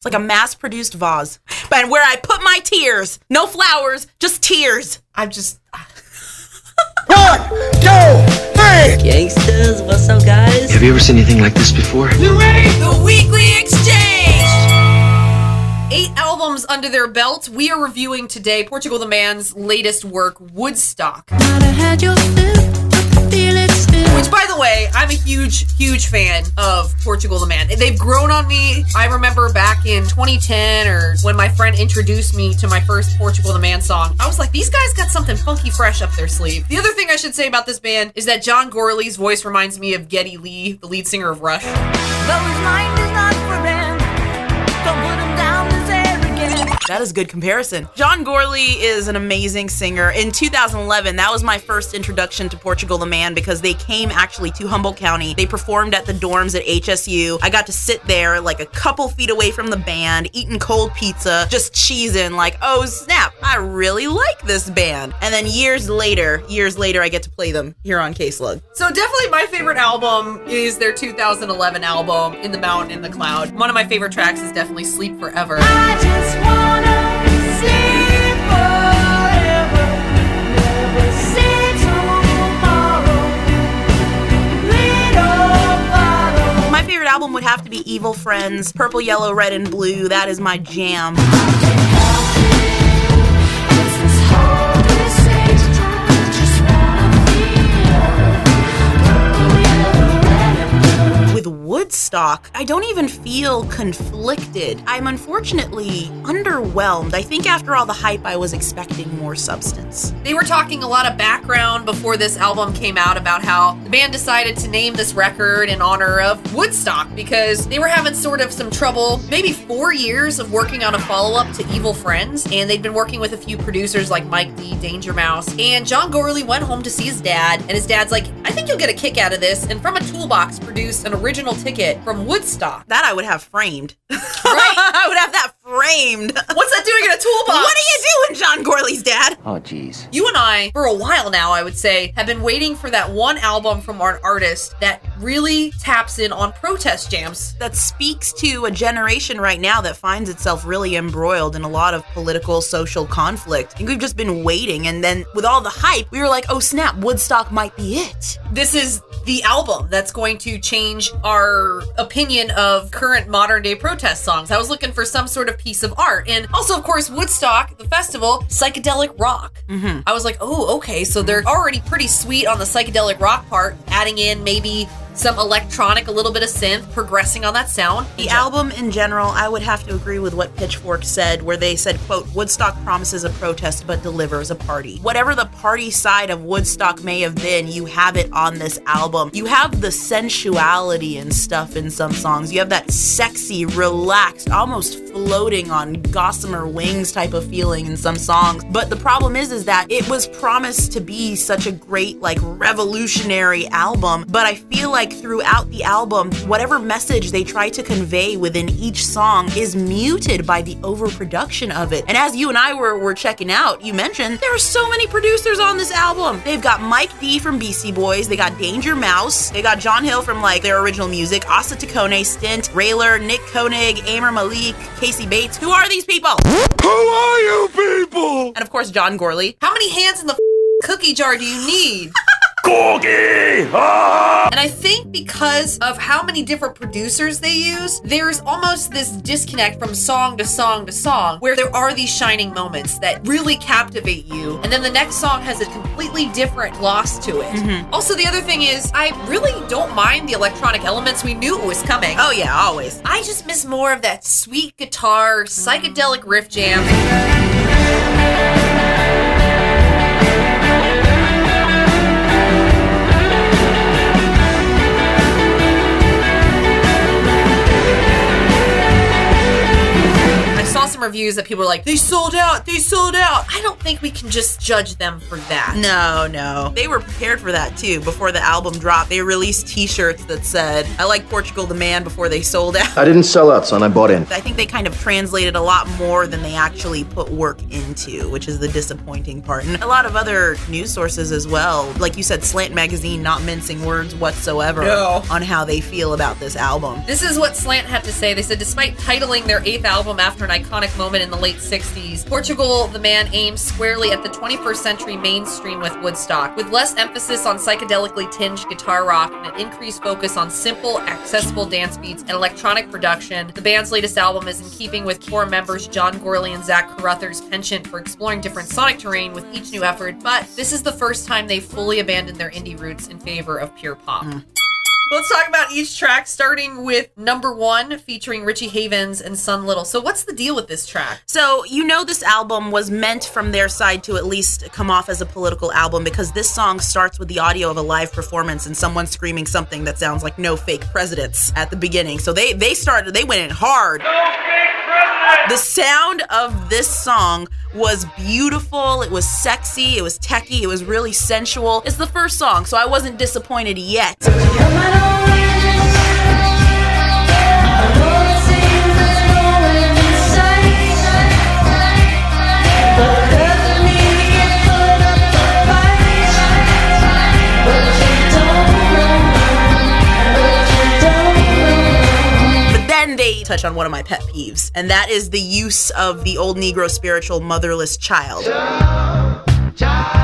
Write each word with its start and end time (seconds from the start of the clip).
It's 0.00 0.06
like 0.06 0.14
a 0.14 0.18
mass 0.26 0.54
produced 0.54 0.94
vase. 0.94 1.40
But 1.68 1.90
where 1.90 2.02
I 2.02 2.16
put 2.16 2.42
my 2.42 2.60
tears. 2.64 3.20
No 3.28 3.46
flowers, 3.46 4.06
just 4.18 4.42
tears. 4.42 5.02
I'm 5.14 5.28
just. 5.28 5.60
One, 7.06 7.38
two, 7.74 8.32
three. 8.56 8.96
Gangsters, 9.04 9.82
what's 9.82 10.08
up, 10.08 10.24
guys? 10.24 10.70
Have 10.70 10.82
you 10.82 10.88
ever 10.88 11.00
seen 11.00 11.16
anything 11.16 11.42
like 11.42 11.52
this 11.52 11.70
before? 11.70 12.10
You 12.12 12.32
ready? 12.38 12.66
The 12.78 13.02
Weekly 13.04 13.58
Exchange! 13.58 14.40
Eight 15.92 16.16
albums 16.16 16.64
under 16.70 16.88
their 16.88 17.06
belt. 17.06 17.50
We 17.50 17.70
are 17.70 17.82
reviewing 17.82 18.26
today 18.26 18.64
Portugal 18.64 18.98
the 18.98 19.06
Man's 19.06 19.54
latest 19.54 20.06
work, 20.06 20.40
Woodstock. 20.40 21.30
Which, 24.20 24.30
by 24.30 24.44
the 24.46 24.60
way, 24.60 24.86
I'm 24.92 25.08
a 25.08 25.14
huge, 25.14 25.74
huge 25.78 26.08
fan 26.08 26.44
of 26.58 26.94
Portugal 27.02 27.38
the 27.38 27.46
Man. 27.46 27.68
They've 27.68 27.98
grown 27.98 28.30
on 28.30 28.46
me. 28.46 28.84
I 28.94 29.06
remember 29.06 29.50
back 29.50 29.86
in 29.86 30.02
2010 30.02 30.88
or 30.88 31.14
when 31.22 31.34
my 31.36 31.48
friend 31.48 31.74
introduced 31.78 32.36
me 32.36 32.52
to 32.56 32.68
my 32.68 32.80
first 32.80 33.16
Portugal 33.16 33.54
the 33.54 33.58
Man 33.58 33.80
song, 33.80 34.14
I 34.20 34.26
was 34.26 34.38
like, 34.38 34.52
these 34.52 34.68
guys 34.68 34.92
got 34.94 35.08
something 35.08 35.38
funky 35.38 35.70
fresh 35.70 36.02
up 36.02 36.12
their 36.16 36.28
sleeve. 36.28 36.68
The 36.68 36.76
other 36.76 36.90
thing 36.90 37.08
I 37.08 37.16
should 37.16 37.34
say 37.34 37.48
about 37.48 37.64
this 37.64 37.80
band 37.80 38.12
is 38.14 38.26
that 38.26 38.42
John 38.42 38.70
Gourley's 38.70 39.16
voice 39.16 39.46
reminds 39.46 39.80
me 39.80 39.94
of 39.94 40.10
Geddy 40.10 40.36
Lee, 40.36 40.72
the 40.72 40.86
lead 40.86 41.06
singer 41.08 41.30
of 41.30 41.40
Rush. 41.40 41.64
That 46.90 47.02
is 47.02 47.12
good 47.12 47.28
comparison. 47.28 47.88
John 47.94 48.24
Gourley 48.24 48.74
is 48.80 49.06
an 49.06 49.14
amazing 49.14 49.68
singer. 49.68 50.10
In 50.10 50.32
2011, 50.32 51.14
that 51.14 51.30
was 51.30 51.44
my 51.44 51.56
first 51.56 51.94
introduction 51.94 52.48
to 52.48 52.56
Portugal 52.56 52.98
the 52.98 53.06
Man 53.06 53.32
because 53.32 53.60
they 53.60 53.74
came 53.74 54.10
actually 54.10 54.50
to 54.50 54.66
Humboldt 54.66 54.96
County. 54.96 55.32
They 55.34 55.46
performed 55.46 55.94
at 55.94 56.04
the 56.04 56.12
dorms 56.12 56.56
at 56.56 56.66
HSU. 56.66 57.38
I 57.42 57.48
got 57.48 57.66
to 57.66 57.72
sit 57.72 58.02
there 58.08 58.40
like 58.40 58.58
a 58.58 58.66
couple 58.66 59.08
feet 59.08 59.30
away 59.30 59.52
from 59.52 59.68
the 59.68 59.76
band, 59.76 60.30
eating 60.32 60.58
cold 60.58 60.92
pizza, 60.94 61.46
just 61.48 61.74
cheesing 61.74 62.32
like, 62.32 62.58
oh 62.60 62.84
snap, 62.86 63.34
I 63.40 63.58
really 63.58 64.08
like 64.08 64.42
this 64.42 64.68
band. 64.68 65.14
And 65.22 65.32
then 65.32 65.46
years 65.46 65.88
later, 65.88 66.42
years 66.48 66.76
later, 66.76 67.02
I 67.02 67.08
get 67.08 67.22
to 67.22 67.30
play 67.30 67.52
them 67.52 67.76
here 67.84 68.00
on 68.00 68.14
K 68.14 68.32
Slug. 68.32 68.62
So 68.72 68.88
definitely 68.88 69.28
my 69.30 69.46
favorite 69.46 69.76
album 69.76 70.40
is 70.48 70.76
their 70.76 70.92
2011 70.92 71.84
album, 71.84 72.34
In 72.40 72.50
the 72.50 72.58
Mountain, 72.58 72.90
in 72.90 73.00
the 73.00 73.10
Cloud. 73.10 73.52
One 73.52 73.70
of 73.70 73.74
my 73.74 73.84
favorite 73.84 74.10
tracks 74.10 74.40
is 74.40 74.50
definitely 74.50 74.86
Sleep 74.86 75.20
Forever. 75.20 75.60
My 86.70 86.82
favorite 86.86 87.08
album 87.08 87.32
would 87.34 87.42
have 87.42 87.62
to 87.64 87.70
be 87.70 87.78
Evil 87.90 88.14
Friends, 88.14 88.72
Purple, 88.72 89.00
Yellow, 89.00 89.34
Red, 89.34 89.52
and 89.52 89.70
Blue. 89.70 90.08
That 90.08 90.28
is 90.28 90.40
my 90.40 90.58
jam. 90.58 91.16
Woodstock, 101.70 102.50
I 102.52 102.64
don't 102.64 102.82
even 102.86 103.06
feel 103.06 103.64
conflicted. 103.66 104.82
I'm 104.88 105.06
unfortunately 105.06 106.08
underwhelmed. 106.24 107.14
I 107.14 107.22
think 107.22 107.46
after 107.46 107.76
all 107.76 107.86
the 107.86 107.92
hype, 107.92 108.26
I 108.26 108.34
was 108.34 108.52
expecting 108.52 109.16
more 109.18 109.36
substance. 109.36 110.12
They 110.24 110.34
were 110.34 110.42
talking 110.42 110.82
a 110.82 110.88
lot 110.88 111.06
of 111.06 111.16
background 111.16 111.86
before 111.86 112.16
this 112.16 112.36
album 112.36 112.74
came 112.74 112.98
out 112.98 113.16
about 113.16 113.44
how 113.44 113.74
the 113.84 113.90
band 113.90 114.12
decided 114.12 114.56
to 114.56 114.68
name 114.68 114.94
this 114.94 115.14
record 115.14 115.68
in 115.68 115.80
honor 115.80 116.18
of 116.18 116.56
Woodstock 116.56 117.14
because 117.14 117.68
they 117.68 117.78
were 117.78 117.86
having 117.86 118.14
sort 118.14 118.40
of 118.40 118.50
some 118.50 118.68
trouble, 118.68 119.20
maybe 119.30 119.52
four 119.52 119.94
years 119.94 120.40
of 120.40 120.50
working 120.50 120.82
on 120.82 120.96
a 120.96 120.98
follow 120.98 121.38
up 121.38 121.54
to 121.54 121.64
Evil 121.72 121.94
Friends, 121.94 122.48
and 122.50 122.68
they'd 122.68 122.82
been 122.82 122.94
working 122.94 123.20
with 123.20 123.32
a 123.32 123.38
few 123.38 123.56
producers 123.56 124.10
like 124.10 124.26
Mike 124.26 124.56
D, 124.56 124.74
Danger 124.80 125.12
Mouse, 125.12 125.56
and 125.56 125.86
John 125.86 126.10
Gourley 126.10 126.44
went 126.44 126.64
home 126.64 126.82
to 126.82 126.90
see 126.90 127.04
his 127.04 127.20
dad, 127.20 127.60
and 127.60 127.70
his 127.70 127.86
dad's 127.86 128.10
like, 128.10 128.26
I 128.44 128.50
think 128.50 128.66
you'll 128.66 128.76
get 128.76 128.90
a 128.90 128.92
kick 128.92 129.18
out 129.18 129.32
of 129.32 129.38
this, 129.38 129.66
and 129.68 129.80
from 129.80 129.94
a 129.94 130.00
toolbox 130.00 130.58
produced 130.58 131.06
an 131.06 131.14
original 131.14 131.54
ticket 131.62 132.02
from 132.04 132.26
Woodstock. 132.26 132.86
That 132.88 133.04
I 133.04 133.12
would 133.12 133.24
have 133.24 133.42
framed. 133.42 133.96
Right? 134.42 134.74
I 134.76 135.04
would 135.08 135.16
have 135.18 135.32
that 135.32 135.52
framed. 135.70 136.32
What's 136.54 136.76
that 136.76 136.84
doing 136.84 137.04
in 137.04 137.12
a 137.12 137.18
toolbox? 137.18 137.48
What 137.48 137.76
are 137.76 137.88
you 137.92 138.04
doing, 138.26 138.40
John 138.40 138.64
Gourley's 138.64 139.02
dad? 139.04 139.38
Oh, 139.44 139.60
jeez. 139.60 140.12
You 140.12 140.26
and 140.26 140.36
I, 140.36 140.70
for 140.72 140.86
a 140.86 140.94
while 140.94 141.30
now, 141.30 141.52
I 141.52 141.62
would 141.62 141.78
say, 141.78 142.12
have 142.16 142.26
been 142.26 142.42
waiting 142.42 142.74
for 142.74 142.90
that 142.90 143.08
one 143.08 143.38
album 143.38 143.80
from 143.80 144.00
an 144.00 144.16
artist 144.24 144.74
that 144.80 145.00
really 145.20 145.70
taps 145.72 146.18
in 146.18 146.32
on 146.32 146.52
protest 146.54 147.10
jams. 147.10 147.54
That 147.54 147.76
speaks 147.76 148.32
to 148.34 148.64
a 148.64 148.70
generation 148.70 149.40
right 149.40 149.60
now 149.60 149.80
that 149.82 149.96
finds 149.96 150.28
itself 150.28 150.66
really 150.66 150.96
embroiled 150.96 151.54
in 151.54 151.62
a 151.62 151.68
lot 151.68 151.94
of 151.94 152.04
political, 152.06 152.60
social 152.60 153.06
conflict. 153.06 153.74
I 153.74 153.76
think 153.78 153.90
we've 153.90 153.98
just 153.98 154.16
been 154.16 154.42
waiting, 154.42 154.88
and 154.88 155.04
then 155.04 155.24
with 155.36 155.44
all 155.44 155.60
the 155.60 155.70
hype, 155.70 156.10
we 156.10 156.18
were 156.18 156.28
like, 156.28 156.46
oh 156.48 156.58
snap, 156.58 156.96
Woodstock 156.96 157.52
might 157.52 157.76
be 157.76 157.98
it. 157.98 158.38
This 158.52 158.74
is 158.74 159.02
the 159.24 159.42
album 159.44 159.86
that's 159.90 160.10
going 160.10 160.38
to 160.38 160.58
change 160.58 161.12
our 161.22 161.82
opinion 161.98 162.50
of 162.52 162.90
current 162.90 163.28
modern 163.28 163.62
day 163.62 163.74
protest 163.74 164.24
songs. 164.24 164.50
I 164.50 164.58
was 164.58 164.68
looking 164.68 164.92
for 164.92 165.04
some 165.04 165.28
sort 165.28 165.48
of 165.48 165.59
piece 165.60 165.82
of 165.82 165.94
art. 165.98 166.28
And 166.28 166.48
also, 166.54 166.76
of 166.76 166.82
course, 166.82 167.10
Woodstock, 167.10 167.76
the 167.76 167.84
festival, 167.84 168.44
psychedelic 168.48 169.18
rock. 169.20 169.62
Mm-hmm. 169.68 170.00
I 170.06 170.12
was 170.12 170.24
like, 170.24 170.38
oh, 170.40 170.76
okay, 170.78 171.04
so 171.04 171.22
they're 171.22 171.44
already 171.44 171.80
pretty 171.82 172.08
sweet 172.08 172.46
on 172.46 172.58
the 172.58 172.64
psychedelic 172.64 173.20
rock 173.20 173.48
part, 173.48 173.76
adding 173.88 174.18
in 174.18 174.42
maybe 174.42 174.88
some 175.14 175.38
electronic, 175.38 176.08
a 176.08 176.12
little 176.12 176.32
bit 176.32 176.42
of 176.42 176.48
synth, 176.48 176.90
progressing 176.92 177.44
on 177.44 177.54
that 177.54 177.68
sound. 177.68 178.06
The 178.16 178.28
album 178.28 178.70
in 178.72 178.90
general, 178.90 179.28
I 179.28 179.48
would 179.48 179.62
have 179.62 179.84
to 179.86 179.94
agree 179.94 180.18
with 180.18 180.34
what 180.34 180.54
Pitchfork 180.56 181.04
said, 181.04 181.42
where 181.42 181.56
they 181.56 181.76
said, 181.76 181.98
quote, 182.00 182.32
Woodstock 182.34 182.82
promises 182.84 183.24
a 183.24 183.30
protest 183.30 183.86
but 183.86 184.02
delivers 184.02 184.50
a 184.50 184.54
party. 184.54 184.98
Whatever 184.98 185.34
the 185.34 185.46
party 185.46 185.90
side 185.90 186.30
of 186.30 186.44
Woodstock 186.44 187.02
may 187.02 187.20
have 187.20 187.34
been, 187.36 187.68
you 187.68 187.84
have 187.86 188.16
it 188.16 188.32
on 188.32 188.58
this 188.58 188.78
album. 188.86 189.30
You 189.32 189.46
have 189.46 189.80
the 189.80 189.90
sensuality 189.90 191.18
and 191.18 191.34
stuff 191.34 191.76
in 191.76 191.90
some 191.90 192.12
songs. 192.12 192.52
You 192.52 192.60
have 192.60 192.68
that 192.70 192.90
sexy, 192.90 193.66
relaxed, 193.66 194.50
almost 194.50 195.04
floating 195.08 195.70
on 195.70 195.94
gossamer 195.94 196.66
wings 196.66 197.12
type 197.12 197.32
of 197.32 197.46
feeling 197.48 197.86
in 197.86 197.96
some 197.96 198.16
songs. 198.16 198.64
But 198.70 198.90
the 198.90 198.96
problem 198.96 199.36
is, 199.36 199.52
is 199.52 199.64
that 199.64 199.86
it 199.90 200.08
was 200.08 200.26
promised 200.26 200.92
to 200.92 201.00
be 201.00 201.34
such 201.34 201.66
a 201.66 201.72
great, 201.72 202.20
like, 202.20 202.38
revolutionary 202.40 203.66
album, 203.68 204.24
but 204.28 204.46
I 204.46 204.54
feel 204.54 204.90
like 204.90 204.99
throughout 205.06 205.70
the 205.70 205.82
album, 205.82 206.32
whatever 206.46 206.78
message 206.78 207.30
they 207.30 207.44
try 207.44 207.68
to 207.70 207.82
convey 207.82 208.36
within 208.36 208.68
each 208.68 209.06
song 209.06 209.48
is 209.56 209.74
muted 209.74 210.46
by 210.46 210.62
the 210.62 210.76
overproduction 210.82 211.70
of 211.72 211.92
it. 211.92 212.04
And 212.08 212.16
as 212.16 212.36
you 212.36 212.48
and 212.48 212.58
I 212.58 212.74
were, 212.74 212.98
were 212.98 213.14
checking 213.14 213.50
out, 213.50 213.82
you 213.82 213.94
mentioned 213.94 214.38
there 214.38 214.54
are 214.54 214.58
so 214.58 214.88
many 214.88 215.06
producers 215.06 215.58
on 215.58 215.76
this 215.76 215.90
album. 215.92 216.42
They've 216.44 216.60
got 216.60 216.82
Mike 216.82 217.18
D 217.20 217.38
from 217.38 217.58
Beastie 217.58 217.92
Boys, 217.92 218.28
they 218.28 218.36
got 218.36 218.58
Danger 218.58 218.94
Mouse, 218.94 219.50
they 219.50 219.62
got 219.62 219.78
John 219.78 220.04
Hill 220.04 220.22
from 220.22 220.42
like 220.42 220.62
their 220.62 220.82
original 220.82 221.08
music, 221.08 221.48
Asa 221.48 221.76
Taccone, 221.76 222.24
Stint, 222.24 222.70
Rayler, 222.70 223.24
Nick 223.24 223.40
Koenig, 223.52 223.96
Ammar 224.04 224.34
Malik, 224.34 224.76
Casey 224.98 225.26
Bates. 225.26 225.56
Who 225.56 225.70
are 225.70 225.88
these 225.88 226.04
people? 226.04 226.30
Who 226.82 226.88
are 226.88 227.40
you 227.40 227.68
people? 227.74 228.46
And 228.48 228.62
of 228.62 228.70
course, 228.70 228.90
John 228.90 229.18
Gourley. 229.18 229.56
How 229.60 229.72
many 229.72 229.90
hands 229.90 230.20
in 230.20 230.26
the 230.26 230.38
cookie 230.82 231.14
jar 231.14 231.36
do 231.36 231.44
you 231.44 231.66
need? 231.66 232.12
Corgi! 232.64 233.70
Ah! 233.72 234.48
And 234.50 234.58
I 234.60 234.68
think 234.68 235.10
because 235.12 235.78
of 235.78 235.96
how 235.96 236.22
many 236.22 236.42
different 236.42 236.74
producers 236.74 237.40
they 237.40 237.54
use, 237.54 238.00
there's 238.04 238.40
almost 238.40 238.90
this 238.90 239.10
disconnect 239.10 239.78
from 239.78 239.94
song 239.94 240.36
to 240.38 240.44
song 240.44 240.86
to 240.86 240.92
song 240.92 241.38
where 241.38 241.54
there 241.56 241.74
are 241.74 241.94
these 241.94 242.10
shining 242.14 242.52
moments 242.52 242.98
that 242.98 243.26
really 243.26 243.56
captivate 243.56 244.26
you. 244.26 244.58
And 244.62 244.72
then 244.72 244.82
the 244.82 244.90
next 244.90 245.16
song 245.16 245.42
has 245.42 245.60
a 245.60 245.66
completely 245.66 246.28
different 246.28 246.74
gloss 246.74 247.18
to 247.26 247.40
it. 247.42 247.86
Also, 247.92 248.14
the 248.14 248.26
other 248.26 248.40
thing 248.40 248.62
is, 248.62 248.90
I 248.94 249.10
really 249.28 249.52
don't 249.68 249.94
mind 249.94 250.28
the 250.28 250.32
electronic 250.32 250.84
elements. 250.84 251.22
We 251.24 251.34
knew 251.34 251.60
it 251.60 251.66
was 251.66 251.82
coming. 251.82 252.16
Oh, 252.18 252.32
yeah, 252.32 252.54
always. 252.54 253.00
I 253.04 253.22
just 253.22 253.46
miss 253.46 253.64
more 253.64 253.92
of 253.92 254.02
that 254.02 254.24
sweet 254.24 254.76
guitar, 254.76 255.44
psychedelic 255.44 256.24
riff 256.26 256.48
jam. 256.48 256.80
Some 271.00 271.06
some 271.06 271.08
reviews 271.10 271.36
that 271.36 271.46
people 271.46 271.64
are 271.64 271.66
like, 271.66 271.84
they 271.84 271.96
sold 271.96 272.34
out, 272.34 272.66
they 272.66 272.76
sold 272.78 273.14
out. 273.14 273.44
I 273.50 273.60
don't 273.62 273.80
think 273.80 274.02
we 274.02 274.10
can 274.10 274.28
just 274.30 274.60
judge 274.60 274.96
them 274.96 275.18
for 275.20 275.36
that. 275.48 275.76
No, 275.78 276.26
no. 276.30 276.72
They 276.74 276.88
were 276.88 277.00
prepared 277.00 277.40
for 277.40 277.50
that 277.52 277.76
too. 277.78 278.00
Before 278.00 278.32
the 278.32 278.40
album 278.42 278.74
dropped, 278.78 279.08
they 279.08 279.20
released 279.22 279.66
t 279.66 279.86
shirts 279.86 280.24
that 280.26 280.44
said, 280.44 280.86
I 280.98 281.04
like 281.04 281.28
Portugal 281.30 281.64
the 281.66 281.74
Man 281.74 282.04
before 282.04 282.28
they 282.28 282.42
sold 282.42 282.76
out. 282.76 282.98
I 282.98 283.04
didn't 283.04 283.22
sell 283.24 283.50
out, 283.50 283.66
son. 283.66 283.82
I 283.82 283.88
bought 283.88 284.10
in. 284.10 284.22
I 284.24 284.40
think 284.40 284.56
they 284.56 284.66
kind 284.66 284.86
of 284.86 284.98
translated 285.00 285.56
a 285.56 285.60
lot 285.60 285.88
more 285.98 286.26
than 286.26 286.42
they 286.42 286.54
actually 286.54 287.04
put 287.04 287.30
work 287.30 287.58
into, 287.70 288.28
which 288.30 288.46
is 288.48 288.58
the 288.58 288.68
disappointing 288.68 289.40
part. 289.42 289.64
And 289.64 289.82
a 289.82 289.86
lot 289.86 290.04
of 290.04 290.16
other 290.16 290.56
news 290.68 290.92
sources 290.92 291.32
as 291.32 291.48
well. 291.48 291.90
Like 291.98 292.16
you 292.18 292.22
said, 292.22 292.44
Slant 292.44 292.74
Magazine 292.74 293.22
not 293.22 293.42
mincing 293.42 293.84
words 293.86 294.14
whatsoever 294.14 294.82
No. 294.82 295.22
on 295.30 295.40
how 295.42 295.64
they 295.64 295.80
feel 295.80 296.12
about 296.14 296.38
this 296.40 296.56
album. 296.56 297.02
This 297.06 297.22
is 297.22 297.38
what 297.38 297.56
Slant 297.56 297.86
had 297.86 298.04
to 298.04 298.12
say. 298.12 298.34
They 298.34 298.42
said, 298.42 298.58
despite 298.58 298.96
titling 298.98 299.46
their 299.46 299.62
eighth 299.64 299.84
album 299.86 300.20
after 300.20 300.44
an 300.44 300.50
iconic 300.50 300.89
moment 300.96 301.22
in 301.22 301.30
the 301.30 301.36
late 301.36 301.56
60s, 301.56 302.26
Portugal 302.26 302.86
the 302.88 302.98
Man 302.98 303.28
aims 303.32 303.60
squarely 303.60 304.12
at 304.12 304.22
the 304.22 304.28
21st 304.28 304.76
century 304.76 305.16
mainstream 305.16 305.80
with 305.80 305.98
Woodstock, 306.02 306.56
with 306.56 306.70
less 306.70 306.94
emphasis 306.96 307.46
on 307.46 307.56
psychedelically 307.56 308.30
tinged 308.30 308.68
guitar 308.68 309.04
rock 309.04 309.32
and 309.32 309.46
an 309.46 309.60
increased 309.60 310.02
focus 310.02 310.36
on 310.36 310.50
simple, 310.50 311.00
accessible 311.02 311.66
dance 311.66 311.96
beats 311.96 312.22
and 312.22 312.30
electronic 312.30 312.90
production. 312.90 313.50
The 313.54 313.62
band's 313.62 313.92
latest 313.92 314.18
album 314.18 314.48
is 314.48 314.60
in 314.60 314.70
keeping 314.70 315.04
with 315.04 315.28
core 315.28 315.46
members 315.46 315.88
John 315.88 316.14
Gourley 316.20 316.54
and 316.54 316.64
Zach 316.64 316.88
Carothers' 316.96 317.40
penchant 317.40 317.86
for 317.86 317.98
exploring 317.98 318.40
different 318.40 318.68
sonic 318.68 318.98
terrain 318.98 319.32
with 319.32 319.46
each 319.54 319.72
new 319.72 319.84
effort, 319.84 320.20
but 320.22 320.46
this 320.56 320.72
is 320.72 320.82
the 320.82 320.92
first 320.92 321.26
time 321.26 321.46
they've 321.46 321.64
fully 321.64 322.00
abandoned 322.00 322.38
their 322.38 322.50
indie 322.50 322.78
roots 322.78 323.08
in 323.08 323.18
favor 323.18 323.58
of 323.58 323.74
pure 323.76 323.96
pop. 323.96 324.24
Hmm. 324.24 324.38
Let's 325.12 325.28
talk 325.28 325.48
about 325.48 325.72
each 325.72 325.98
track, 325.98 326.28
starting 326.28 326.84
with 326.84 327.10
number 327.18 327.52
one, 327.52 327.98
featuring 327.98 328.44
Richie 328.44 328.68
Havens 328.68 329.20
and 329.20 329.36
Son 329.36 329.66
Little. 329.66 329.84
So, 329.84 330.00
what's 330.00 330.22
the 330.22 330.32
deal 330.32 330.54
with 330.54 330.68
this 330.68 330.86
track? 330.86 331.22
So, 331.26 331.64
you 331.64 331.82
know, 331.82 332.04
this 332.04 332.22
album 332.22 332.70
was 332.70 332.92
meant 332.92 333.24
from 333.24 333.50
their 333.50 333.68
side 333.68 334.04
to 334.04 334.16
at 334.16 334.26
least 334.26 334.70
come 334.70 334.88
off 334.88 335.08
as 335.08 335.20
a 335.20 335.26
political 335.26 335.72
album 335.72 336.04
because 336.04 336.30
this 336.30 336.48
song 336.48 336.78
starts 336.78 337.18
with 337.18 337.26
the 337.26 337.40
audio 337.40 337.72
of 337.72 337.76
a 337.76 337.82
live 337.82 338.12
performance 338.12 338.66
and 338.66 338.76
someone 338.76 339.08
screaming 339.08 339.46
something 339.46 339.82
that 339.82 339.98
sounds 339.98 340.22
like 340.22 340.38
no 340.38 340.54
fake 340.54 340.86
presidents 340.92 341.52
at 341.56 341.70
the 341.70 341.76
beginning. 341.76 342.20
So, 342.20 342.32
they, 342.32 342.52
they 342.52 342.74
started, 342.74 343.12
they 343.12 343.24
went 343.24 343.40
in 343.42 343.50
hard. 343.50 344.02
No 344.02 344.06
fake 344.06 344.86
president 344.86 345.20
the 345.48 345.56
sound 345.56 346.22
of 346.30 346.70
this 346.70 346.88
song 346.88 347.48
was 347.74 348.06
beautiful. 348.16 349.02
It 349.02 349.10
was 349.10 349.28
sexy. 349.28 349.96
It 349.96 350.02
was 350.02 350.18
techy. 350.18 350.62
It 350.62 350.66
was 350.66 350.84
really 350.84 351.12
sensual. 351.12 351.82
It's 351.84 351.96
the 351.96 352.06
first 352.06 352.38
song, 352.38 352.64
so 352.64 352.76
I 352.76 352.86
wasn't 352.86 353.18
disappointed 353.18 353.78
yet. 353.78 354.16
Touch 373.50 373.64
on 373.64 373.74
one 373.74 373.84
of 373.84 373.90
my 373.90 374.00
pet 374.00 374.20
peeves, 374.32 374.70
and 374.76 374.88
that 374.90 375.10
is 375.10 375.30
the 375.30 375.40
use 375.40 375.90
of 375.90 376.22
the 376.22 376.38
old 376.38 376.56
Negro 376.56 376.88
spiritual 376.88 377.40
motherless 377.40 377.96
child. 377.96 378.46
A 378.46 379.42
bit 379.74 380.19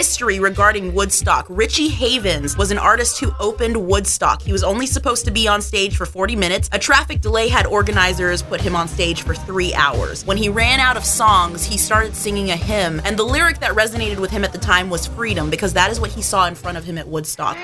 history 0.00 0.40
regarding 0.40 0.94
Woodstock. 0.94 1.44
Richie 1.50 1.88
Havens 1.88 2.56
was 2.56 2.70
an 2.70 2.78
artist 2.78 3.20
who 3.20 3.32
opened 3.38 3.76
Woodstock. 3.76 4.40
He 4.40 4.50
was 4.50 4.64
only 4.64 4.86
supposed 4.86 5.26
to 5.26 5.30
be 5.30 5.46
on 5.46 5.60
stage 5.60 5.94
for 5.94 6.06
40 6.06 6.36
minutes. 6.36 6.70
A 6.72 6.78
traffic 6.78 7.20
delay 7.20 7.48
had 7.48 7.66
organizers 7.66 8.40
put 8.40 8.62
him 8.62 8.74
on 8.74 8.88
stage 8.88 9.20
for 9.20 9.34
three 9.34 9.74
hours. 9.74 10.24
When 10.24 10.38
he 10.38 10.48
ran 10.48 10.80
out 10.80 10.96
of 10.96 11.04
songs, 11.04 11.64
he 11.64 11.76
started 11.76 12.16
singing 12.16 12.50
a 12.50 12.56
hymn, 12.56 13.02
and 13.04 13.18
the 13.18 13.24
lyric 13.24 13.60
that 13.60 13.74
resonated 13.74 14.18
with 14.18 14.30
him 14.30 14.42
at 14.42 14.52
the 14.52 14.58
time 14.58 14.88
was 14.88 15.06
freedom, 15.06 15.50
because 15.50 15.74
that 15.74 15.90
is 15.90 16.00
what 16.00 16.10
he 16.10 16.22
saw 16.22 16.46
in 16.46 16.54
front 16.54 16.78
of 16.78 16.84
him 16.84 16.96
at 16.96 17.06
Woodstock. 17.06 17.58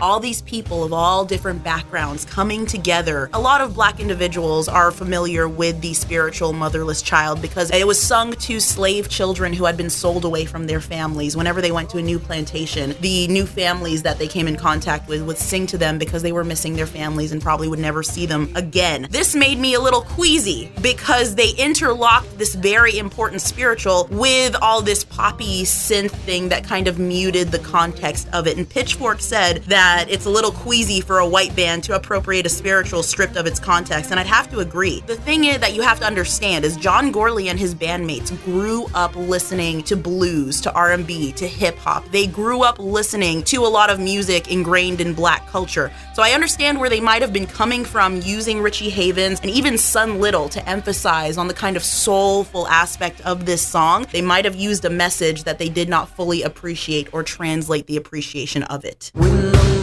All 0.00 0.20
these 0.20 0.42
people 0.42 0.84
of 0.84 0.92
all 0.92 1.24
different 1.24 1.62
backgrounds 1.64 2.24
coming 2.24 2.66
together. 2.66 3.30
A 3.32 3.40
lot 3.40 3.60
of 3.60 3.74
black 3.74 4.00
individuals 4.00 4.68
are 4.68 4.90
familiar 4.90 5.48
with 5.48 5.80
the 5.80 5.94
spiritual 5.94 6.52
motherless 6.52 7.02
child 7.02 7.42
because 7.42 7.70
it 7.70 7.86
was 7.86 8.00
sung 8.00 8.32
to 8.32 8.60
slave 8.60 9.08
children 9.08 9.52
who 9.52 9.64
had 9.64 9.76
been 9.76 9.90
sold 9.90 10.24
away 10.24 10.44
from 10.44 10.66
their 10.66 10.80
families. 10.80 11.36
Whenever 11.36 11.60
they 11.60 11.72
went 11.72 11.90
to 11.90 11.98
a 11.98 12.02
new 12.02 12.18
plantation, 12.18 12.94
the 13.00 13.26
new 13.28 13.46
families 13.46 14.02
that 14.02 14.18
they 14.18 14.28
came 14.28 14.46
in 14.46 14.56
contact 14.56 15.08
with 15.08 15.22
would 15.22 15.38
sing 15.38 15.66
to 15.66 15.78
them 15.78 15.98
because 15.98 16.22
they 16.22 16.32
were 16.32 16.44
missing 16.44 16.74
their 16.76 16.86
families 16.86 17.32
and 17.32 17.42
probably 17.42 17.68
would 17.68 17.78
never 17.78 18.02
see 18.02 18.26
them 18.26 18.50
again. 18.54 19.06
This 19.10 19.34
made 19.34 19.58
me 19.58 19.74
a 19.74 19.80
little 19.80 20.02
queasy 20.02 20.70
because 20.82 21.34
they 21.34 21.50
interlocked 21.58 22.38
this 22.38 22.54
very 22.54 22.98
important 22.98 23.40
spiritual 23.40 24.08
with 24.10 24.54
all 24.60 24.82
this 24.82 25.04
poppy 25.04 25.62
synth 25.62 26.10
thing 26.10 26.48
that 26.50 26.64
kind 26.64 26.88
of 26.88 26.98
muted 26.98 27.48
the 27.48 27.58
context 27.60 28.28
of 28.32 28.46
it. 28.46 28.56
And 28.56 28.68
Pitchfork 28.68 29.20
said 29.20 29.62
that 29.64 29.87
it's 30.08 30.26
a 30.26 30.30
little 30.30 30.50
queasy 30.50 31.00
for 31.00 31.18
a 31.18 31.28
white 31.28 31.54
band 31.56 31.84
to 31.84 31.94
appropriate 31.94 32.46
a 32.46 32.48
spiritual 32.48 33.02
stripped 33.02 33.36
of 33.36 33.46
its 33.46 33.58
context, 33.58 34.10
and 34.10 34.20
I'd 34.20 34.26
have 34.26 34.50
to 34.50 34.60
agree. 34.60 35.02
The 35.06 35.16
thing 35.16 35.44
is 35.44 35.58
that 35.58 35.74
you 35.74 35.82
have 35.82 35.98
to 36.00 36.06
understand 36.06 36.64
is 36.64 36.76
John 36.76 37.12
Gourley 37.12 37.48
and 37.48 37.58
his 37.58 37.74
bandmates 37.74 38.32
grew 38.44 38.86
up 38.94 39.14
listening 39.16 39.82
to 39.84 39.96
blues, 39.96 40.60
to 40.62 40.72
R&B, 40.72 41.32
to 41.32 41.46
hip 41.46 41.76
hop. 41.78 42.08
They 42.10 42.26
grew 42.26 42.62
up 42.62 42.78
listening 42.78 43.42
to 43.44 43.58
a 43.58 43.68
lot 43.68 43.90
of 43.90 43.98
music 43.98 44.50
ingrained 44.50 45.00
in 45.00 45.14
black 45.14 45.46
culture. 45.48 45.90
So 46.14 46.22
I 46.22 46.30
understand 46.30 46.80
where 46.80 46.90
they 46.90 47.00
might 47.00 47.22
have 47.22 47.32
been 47.32 47.46
coming 47.46 47.84
from 47.84 48.20
using 48.22 48.60
Richie 48.60 48.90
Havens 48.90 49.40
and 49.40 49.50
even 49.50 49.78
Son 49.78 50.20
Little 50.20 50.48
to 50.50 50.68
emphasize 50.68 51.38
on 51.38 51.48
the 51.48 51.54
kind 51.54 51.76
of 51.76 51.84
soulful 51.84 52.66
aspect 52.68 53.20
of 53.22 53.46
this 53.46 53.62
song. 53.62 54.06
They 54.12 54.22
might 54.22 54.44
have 54.44 54.56
used 54.56 54.84
a 54.84 54.90
message 54.90 55.44
that 55.44 55.58
they 55.58 55.68
did 55.68 55.88
not 55.88 56.08
fully 56.08 56.42
appreciate 56.42 57.12
or 57.14 57.22
translate 57.22 57.86
the 57.86 57.96
appreciation 57.96 58.64
of 58.64 58.84
it. 58.84 59.12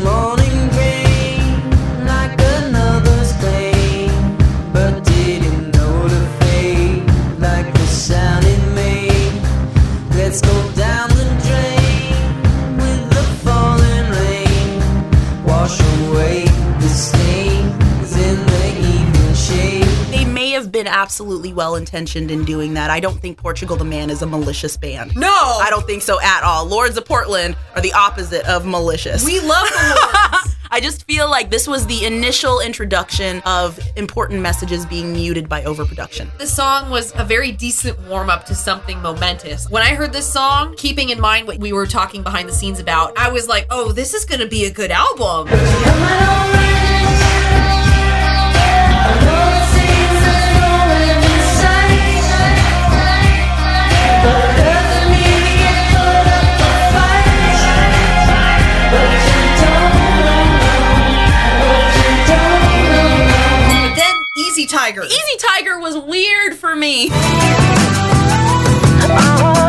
Morning 0.05 0.54
been 20.85 20.93
absolutely 20.93 21.51
well 21.51 21.75
intentioned 21.75 22.29
in 22.29 22.45
doing 22.45 22.75
that. 22.75 22.89
I 22.91 22.99
don't 22.99 23.19
think 23.19 23.37
Portugal 23.37 23.75
the 23.75 23.83
Man 23.85 24.09
is 24.11 24.21
a 24.21 24.27
malicious 24.27 24.77
band. 24.77 25.15
No, 25.15 25.27
I 25.27 25.67
don't 25.69 25.85
think 25.85 26.03
so 26.03 26.21
at 26.21 26.43
all. 26.43 26.65
Lords 26.65 26.95
of 26.97 27.05
Portland 27.05 27.55
are 27.75 27.81
the 27.81 27.93
opposite 27.93 28.45
of 28.45 28.65
malicious. 28.65 29.25
We 29.25 29.39
love 29.39 29.67
the 29.67 30.29
Lords. 30.33 30.55
I 30.69 30.79
just 30.81 31.05
feel 31.05 31.29
like 31.29 31.49
this 31.49 31.67
was 31.67 31.87
the 31.87 32.05
initial 32.05 32.59
introduction 32.59 33.41
of 33.45 33.79
important 33.95 34.41
messages 34.41 34.85
being 34.85 35.13
muted 35.13 35.47
by 35.49 35.63
overproduction. 35.63 36.29
this 36.37 36.53
song 36.53 36.89
was 36.89 37.13
a 37.15 37.23
very 37.23 37.51
decent 37.51 37.99
warm 38.07 38.29
up 38.29 38.45
to 38.45 38.55
something 38.55 39.01
momentous. 39.01 39.69
When 39.69 39.81
I 39.83 39.95
heard 39.95 40.11
this 40.13 40.31
song, 40.31 40.75
keeping 40.75 41.09
in 41.09 41.19
mind 41.19 41.47
what 41.47 41.57
we 41.59 41.73
were 41.73 41.87
talking 41.87 42.23
behind 42.23 42.47
the 42.49 42.53
scenes 42.53 42.79
about, 42.79 43.17
I 43.17 43.31
was 43.31 43.47
like, 43.47 43.65
oh, 43.69 43.91
this 43.91 44.13
is 44.13 44.25
going 44.25 44.41
to 44.41 44.47
be 44.47 44.65
a 44.65 44.71
good 44.71 44.91
album. 44.91 45.47
Easy 64.65 64.77
Tiger. 64.77 65.03
Easy 65.03 65.37
Tiger 65.37 65.79
was 65.79 65.95
weird 65.95 66.55
for 66.55 66.75
me. 66.75 67.09
Oh. 69.07 69.64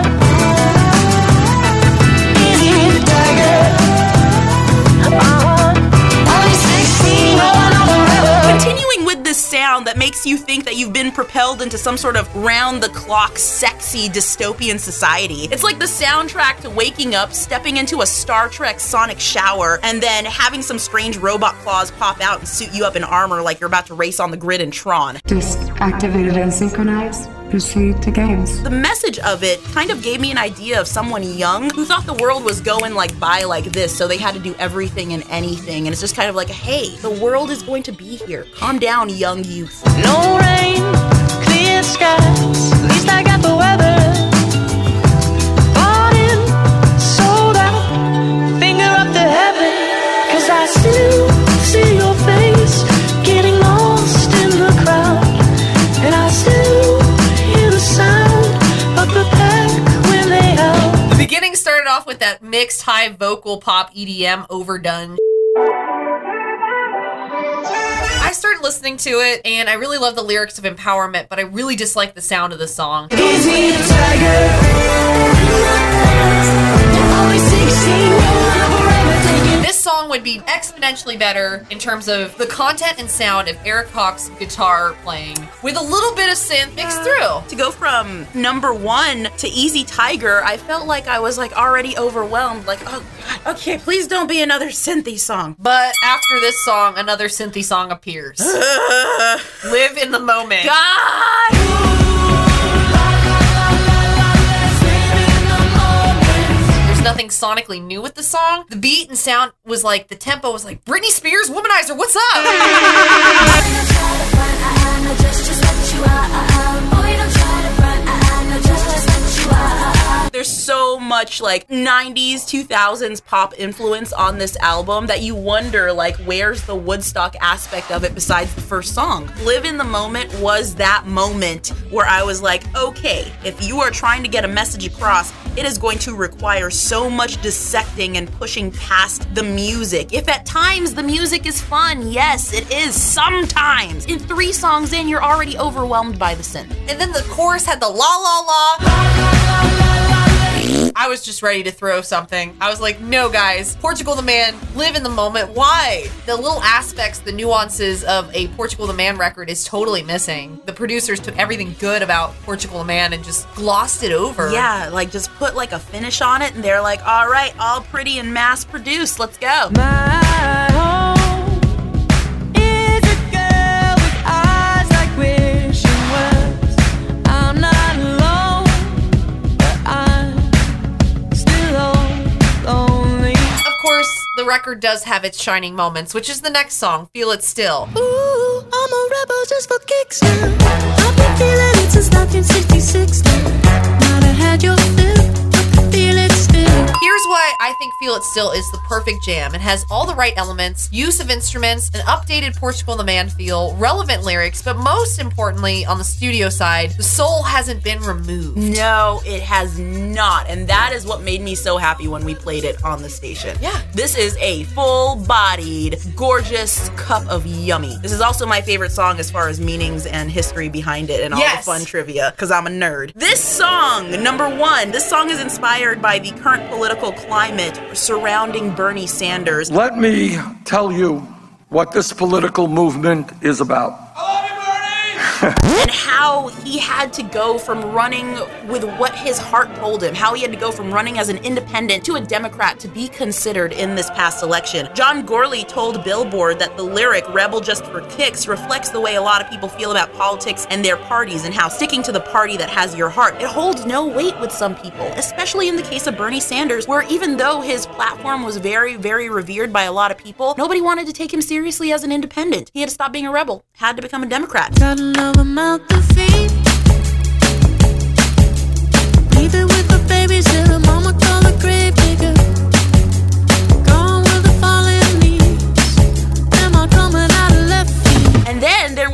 Sound 9.56 9.86
that 9.86 9.96
makes 9.96 10.26
you 10.26 10.36
think 10.36 10.66
that 10.66 10.76
you've 10.76 10.92
been 10.92 11.10
propelled 11.10 11.62
into 11.62 11.78
some 11.78 11.96
sort 11.96 12.18
of 12.18 12.26
round 12.36 12.82
the 12.82 12.90
clock, 12.90 13.38
sexy 13.38 14.06
dystopian 14.10 14.78
society. 14.78 15.48
It's 15.50 15.62
like 15.62 15.78
the 15.78 15.86
soundtrack 15.86 16.60
to 16.60 16.68
waking 16.68 17.14
up, 17.14 17.32
stepping 17.32 17.78
into 17.78 18.02
a 18.02 18.06
Star 18.06 18.50
Trek 18.50 18.78
sonic 18.78 19.18
shower, 19.18 19.80
and 19.82 20.02
then 20.02 20.26
having 20.26 20.60
some 20.60 20.78
strange 20.78 21.16
robot 21.16 21.54
claws 21.62 21.90
pop 21.92 22.20
out 22.20 22.40
and 22.40 22.46
suit 22.46 22.75
you 22.75 22.84
up 22.84 22.96
in 22.96 23.02
armor 23.02 23.40
like 23.40 23.58
you're 23.58 23.66
about 23.66 23.86
to 23.86 23.94
race 23.94 24.20
on 24.20 24.30
the 24.30 24.36
grid 24.36 24.60
in 24.60 24.70
Tron. 24.70 25.20
Disk 25.25 25.58
activated 25.80 26.36
and 26.36 26.52
synchronized. 26.52 27.30
Proceed 27.50 28.03
to 28.03 28.11
games. 28.11 28.62
The 28.62 28.71
message 28.71 29.19
of 29.21 29.43
it 29.45 29.62
kind 29.67 29.91
of 29.91 30.03
gave 30.03 30.21
me 30.21 30.31
an 30.31 30.38
idea 30.38 30.81
of 30.81 30.88
someone 30.88 31.23
young 31.23 31.71
who 31.71 31.85
thought 31.85 32.05
the 32.05 32.15
world 32.15 32.45
was 32.45 32.61
going 32.61 32.95
like 32.95 33.19
by 33.21 33.45
like 33.45 33.65
this, 33.67 33.97
so 33.97 34.09
they 34.09 34.19
had 34.19 34.35
to 34.35 34.41
do 34.41 34.55
everything 34.59 35.12
and 35.12 35.23
anything. 35.31 35.87
And 35.87 35.93
it's 35.93 36.00
just 36.00 36.17
kind 36.17 36.29
of 36.29 36.35
like, 36.35 36.49
hey, 36.49 36.97
the 36.97 37.11
world 37.11 37.50
is 37.50 37.62
going 37.62 37.85
to 37.85 37.93
be 37.93 38.17
here. 38.17 38.47
Calm 38.53 38.79
down, 38.79 39.09
young 39.09 39.45
youth. 39.45 39.83
No 40.03 40.38
rain, 40.38 40.83
clear 41.45 41.83
skies. 41.83 42.73
At 42.73 42.91
least 42.91 43.09
I 43.09 43.23
got 43.23 43.41
the 43.43 43.55
weather. 43.55 43.75
Off 61.97 62.07
with 62.07 62.19
that 62.19 62.43
mixed 62.43 62.83
high 62.83 63.09
vocal 63.09 63.59
pop 63.59 63.95
EDM 63.95 64.45
overdone. 64.50 65.17
I 68.21 68.33
started 68.35 68.62
listening 68.62 68.99
to 68.99 69.11
it 69.21 69.41
and 69.47 69.67
I 69.67 69.75
really 69.75 69.97
love 69.97 70.15
the 70.15 70.23
lyrics 70.23 70.59
of 70.59 70.65
empowerment, 70.65 71.31
but 71.31 71.38
I 71.38 71.43
really 71.43 71.75
dislike 71.75 72.15
the 72.15 72.21
sound 72.21 72.53
of 72.53 72.59
the 72.59 72.69
song. 72.69 73.09
Song 79.87 80.09
would 80.09 80.25
be 80.25 80.40
exponentially 80.40 81.16
better 81.16 81.64
in 81.71 81.78
terms 81.78 82.09
of 82.09 82.37
the 82.38 82.47
content 82.47 82.95
and 82.99 83.09
sound 83.09 83.47
of 83.47 83.57
Eric 83.64 83.87
Howk's 83.90 84.31
guitar 84.31 84.95
playing 85.05 85.37
with 85.62 85.76
a 85.76 85.81
little 85.81 86.12
bit 86.16 86.28
of 86.28 86.35
synth 86.35 86.75
mixed 86.75 86.99
uh, 86.99 87.05
through. 87.05 87.49
To 87.50 87.55
go 87.55 87.71
from 87.71 88.26
number 88.35 88.75
one 88.75 89.28
to 89.38 89.47
Easy 89.47 89.85
Tiger, 89.85 90.43
I 90.43 90.57
felt 90.57 90.88
like 90.88 91.07
I 91.07 91.21
was 91.21 91.38
like 91.38 91.57
already 91.57 91.97
overwhelmed. 91.97 92.66
Like, 92.66 92.81
oh 92.87 93.07
God, 93.45 93.55
okay, 93.55 93.78
please 93.78 94.09
don't 94.09 94.26
be 94.26 94.43
another 94.43 94.71
synthy 94.71 95.21
song. 95.21 95.55
But 95.57 95.95
after 96.02 96.40
this 96.40 96.64
song, 96.64 96.95
another 96.97 97.28
synthy 97.28 97.62
song 97.62 97.93
appears. 97.93 98.40
Live 99.71 99.99
in 99.99 100.11
the 100.11 100.19
moment. 100.19 100.66
God! 100.66 101.96
Nothing 107.06 107.28
sonically 107.28 107.80
new 107.80 108.02
with 108.02 108.16
the 108.16 108.22
song. 108.25 108.64
The 108.68 108.75
beat 108.75 109.08
and 109.08 109.16
sound 109.16 109.52
was 109.64 109.84
like 109.84 110.08
the 110.08 110.16
tempo 110.16 110.50
was 110.50 110.64
like 110.64 110.84
Britney 110.84 111.10
Spears, 111.10 111.48
Womanizer, 111.48 111.96
what's 111.96 112.16
up? 112.16 112.34
There's 120.32 120.50
so 120.50 120.98
much 120.98 121.40
like 121.40 121.68
90s, 121.68 122.42
2000s 122.44 123.25
pop 123.25 123.54
influence 123.56 124.12
on 124.12 124.36
this 124.36 124.56
album 124.56 125.06
that 125.06 125.22
you 125.22 125.36
wonder 125.36 125.92
like 125.92 126.16
where's 126.26 126.66
the 126.66 126.75
Woodstock 126.75 127.36
aspect 127.40 127.92
of 127.92 128.02
it 128.02 128.14
besides 128.14 128.52
the 128.56 128.60
first 128.60 128.94
song. 128.94 129.30
Live 129.44 129.64
in 129.64 129.78
the 129.78 129.84
Moment 129.84 130.34
was 130.40 130.75
that 130.75 131.06
moment 131.06 131.68
where 131.90 132.06
I 132.06 132.25
was 132.25 132.42
like, 132.42 132.64
okay, 132.76 133.32
if 133.44 133.66
you 133.66 133.80
are 133.80 133.90
trying 133.90 134.25
to 134.25 134.28
get 134.28 134.44
a 134.44 134.48
message 134.48 134.86
across, 134.86 135.32
it 135.56 135.64
is 135.64 135.78
going 135.78 135.98
to 136.00 136.14
require 136.14 136.70
so 136.70 137.08
much 137.08 137.40
dissecting 137.42 138.16
and 138.16 138.30
pushing 138.32 138.70
past 138.70 139.32
the 139.34 139.42
music. 139.42 140.12
If 140.12 140.28
at 140.28 140.44
times 140.46 140.94
the 140.94 141.02
music 141.02 141.46
is 141.46 141.60
fun, 141.60 142.10
yes, 142.12 142.52
it 142.52 142.70
is 142.70 142.94
sometimes. 142.94 144.06
In 144.06 144.18
3 144.18 144.52
songs 144.52 144.92
in, 144.92 145.08
you're 145.08 145.25
already 145.25 145.56
overwhelmed 145.58 146.18
by 146.18 146.34
the 146.34 146.42
synth. 146.42 146.75
And 146.88 147.00
then 147.00 147.12
the 147.12 147.25
chorus 147.30 147.64
had 147.64 147.80
the 147.80 147.88
la 147.88 148.16
la 148.16 148.38
la. 148.40 150.05
I 150.99 151.09
was 151.09 151.23
just 151.23 151.43
ready 151.43 151.62
to 151.65 151.71
throw 151.71 152.00
something. 152.00 152.57
I 152.59 152.71
was 152.71 152.81
like, 152.81 153.03
no, 153.03 153.29
guys, 153.29 153.76
Portugal 153.76 154.15
the 154.15 154.23
Man, 154.23 154.57
live 154.75 154.97
in 154.97 155.03
the 155.03 155.11
moment. 155.11 155.50
Why? 155.50 156.09
The 156.25 156.35
little 156.35 156.62
aspects, 156.62 157.19
the 157.19 157.33
nuances 157.33 158.03
of 158.05 158.35
a 158.35 158.49
Portugal 158.49 158.87
the 158.87 158.95
Man 158.95 159.19
record 159.19 159.50
is 159.50 159.62
totally 159.62 160.03
missing. 160.03 160.59
The 160.65 160.73
producers 160.73 161.21
took 161.21 161.37
everything 161.37 161.76
good 161.79 162.00
about 162.00 162.33
Portugal 162.45 162.79
the 162.79 162.87
Man 162.87 163.12
and 163.12 163.23
just 163.23 163.47
glossed 163.55 164.05
it 164.05 164.12
over. 164.12 164.50
Yeah, 164.50 164.88
like 164.91 165.11
just 165.11 165.31
put 165.35 165.55
like 165.55 165.73
a 165.73 165.79
finish 165.79 166.23
on 166.23 166.41
it, 166.41 166.55
and 166.55 166.65
they're 166.65 166.81
like, 166.81 167.07
all 167.07 167.29
right, 167.29 167.53
all 167.61 167.83
pretty 167.83 168.19
and 168.19 168.33
mass 168.33 168.65
produced. 168.65 169.19
Let's 169.19 169.37
go. 169.37 169.69
The 184.37 184.45
record 184.45 184.81
does 184.81 185.05
have 185.05 185.25
its 185.25 185.43
shining 185.43 185.75
moments, 185.75 186.12
which 186.12 186.28
is 186.28 186.43
the 186.43 186.50
next 186.50 186.75
song, 186.75 187.09
Feel 187.14 187.31
It 187.31 187.43
Still. 187.43 187.88
Ooh, 187.97 188.59
I'm 188.61 188.93
a 188.93 189.09
rebel 189.11 189.43
just 189.49 189.66
for 189.66 189.78
kicks 189.78 190.23
now. 190.23 190.55
I've 190.99 191.16
been 191.16 191.37
feeling 191.37 191.85
it 191.85 191.90
since 191.90 192.11
1966 192.11 193.25
now. 193.25 193.86
Here's 197.16 197.28
why 197.28 197.54
I 197.61 197.73
think 197.78 197.94
Feel 197.94 198.14
It 198.16 198.25
Still 198.25 198.50
is 198.50 198.70
the 198.73 198.78
perfect 198.87 199.25
jam. 199.25 199.54
It 199.54 199.62
has 199.62 199.87
all 199.90 200.04
the 200.06 200.14
right 200.14 200.35
elements, 200.37 200.90
use 200.92 201.18
of 201.18 201.30
instruments, 201.30 201.88
an 201.94 202.02
updated 202.02 202.54
Portugal 202.56 202.94
the 202.94 203.04
Man 203.04 203.30
feel, 203.30 203.75
relevant 203.76 204.23
lyrics, 204.23 204.61
but 204.61 204.76
most 204.76 205.18
importantly, 205.18 205.87
on 205.87 205.96
the 205.96 206.04
studio 206.04 206.50
side, 206.50 206.90
the 206.90 207.02
soul 207.02 207.42
hasn't 207.42 207.82
been 207.82 208.00
removed. 208.02 208.58
No, 208.58 209.23
it 209.25 209.40
has 209.40 209.78
not. 209.78 210.46
And 210.50 210.68
that 210.68 210.92
is 210.92 211.06
what 211.06 211.23
made 211.23 211.40
me 211.40 211.54
so 211.54 211.78
happy 211.78 212.06
when 212.06 212.23
we 212.23 212.35
played 212.35 212.64
it 212.64 212.85
on 212.85 213.00
the 213.00 213.08
station. 213.08 213.56
Yeah. 213.62 213.80
This 213.94 214.14
is 214.14 214.37
a 214.37 214.64
full 214.64 215.16
bodied, 215.16 215.99
gorgeous 216.16 216.90
cup 216.96 217.26
of 217.30 217.46
yummy. 217.46 217.96
This 218.02 218.12
is 218.12 218.20
also 218.20 218.44
my 218.44 218.61
favorite 218.61 218.92
song 218.92 219.18
as 219.20 219.30
far 219.30 219.49
as 219.49 219.58
meanings 219.58 220.04
and 220.04 220.30
history 220.30 220.68
behind 220.68 221.08
it 221.08 221.23
and 221.25 221.32
all 221.32 221.40
Yes. 221.40 221.64
the 221.64 221.73
fun 221.73 221.87
trivia, 221.87 222.32
because 222.32 222.50
I'm 222.50 222.66
a 222.66 222.70
nerd. 222.70 223.12
This 223.14 223.42
song, 223.42 224.23
number 224.23 224.54
one, 224.54 224.90
this 224.90 225.08
song 225.08 225.30
is 225.30 225.40
inspired 225.40 226.02
by 226.02 226.18
the 226.18 226.32
current 226.32 226.68
political 226.68 227.05
climate 227.12 227.80
surrounding 227.96 228.75
Bernie 228.75 229.06
Sanders. 229.06 229.70
Let 229.70 229.98
me 229.98 230.38
tell 230.64 230.92
you 230.92 231.20
what 231.68 231.92
this 231.92 232.12
political 232.12 232.68
movement 232.68 233.30
is 233.42 233.60
about. 233.60 234.05
and 235.43 235.90
how 235.90 236.49
he 236.64 236.78
had 236.78 237.12
to 237.12 237.23
go 237.23 237.59
from 237.59 237.83
running 237.93 238.33
with 238.69 238.85
what 238.99 239.14
his 239.14 239.38
heart 239.38 239.75
told 239.76 240.02
him, 240.02 240.14
how 240.14 240.33
he 240.33 240.43
had 240.43 240.50
to 240.50 240.59
go 240.59 240.73
from 240.73 240.90
running 240.90 241.19
as 241.19 241.28
an 241.28 241.37
independent 241.38 242.05
to 242.05 242.14
a 242.14 242.21
Democrat 242.21 242.78
to 242.81 242.88
be 242.88 243.09
considered 243.09 243.73
in 243.73 243.95
this 243.95 244.09
past 244.11 244.43
election. 244.43 244.88
John 244.95 245.26
Gourley 245.26 245.66
told 245.66 246.02
Billboard 246.05 246.59
that 246.59 246.76
the 246.76 246.83
lyric 246.83 247.28
Rebel 247.35 247.61
Just 247.61 247.85
for 247.87 248.00
Kicks 248.02 248.49
reflects 248.49 248.88
the 248.88 249.00
way 249.00 249.16
a 249.16 249.21
lot 249.21 249.43
of 249.43 249.50
people 249.50 249.69
feel 249.69 249.90
about 249.90 250.12
politics 250.14 250.66
and 250.71 250.83
their 250.83 250.97
parties 250.97 251.45
and 251.45 251.52
how 251.52 251.69
sticking 251.69 252.02
to 252.05 252.12
the 252.12 252.21
party 252.21 252.57
that 252.57 252.71
has 252.71 252.95
your 252.95 253.11
heart, 253.11 253.35
it 253.40 253.49
holds 253.49 253.85
no 253.85 254.07
weight 254.07 254.38
with 254.40 254.52
some 254.52 254.75
people, 254.75 255.07
especially 255.16 255.69
in 255.69 255.76
the 255.76 255.83
case 255.83 256.07
of 256.07 256.16
Bernie 256.16 256.40
Sanders, 256.40 256.88
where 256.88 257.02
even 257.11 257.37
though 257.37 257.61
his 257.61 257.87
platform 257.87 258.43
was 258.43 258.57
very, 258.57 258.97
very 258.97 259.28
revered 259.28 259.73
by 259.73 259.83
a 259.83 259.93
lot 259.93 260.11
of 260.11 260.16
people, 260.16 260.55
nobody 260.57 260.81
wanted 260.81 261.07
to 261.07 261.12
take 261.12 261.33
him 261.33 261.43
seriously 261.43 261.93
as 261.93 262.05
an 262.05 262.12
independent. 262.12 262.71
He 262.73 262.81
had 262.81 262.88
to 262.88 262.95
stop 262.95 263.12
being 263.12 263.26
a 263.26 263.33
rebel, 263.33 263.64
had 263.75 263.97
to 263.97 264.02
become 264.02 264.23
a 264.23 264.26
Democrat. 264.26 264.73
Another 265.26 265.45
mouth 265.45 265.85
to 265.88 266.00
feed. 266.14 266.46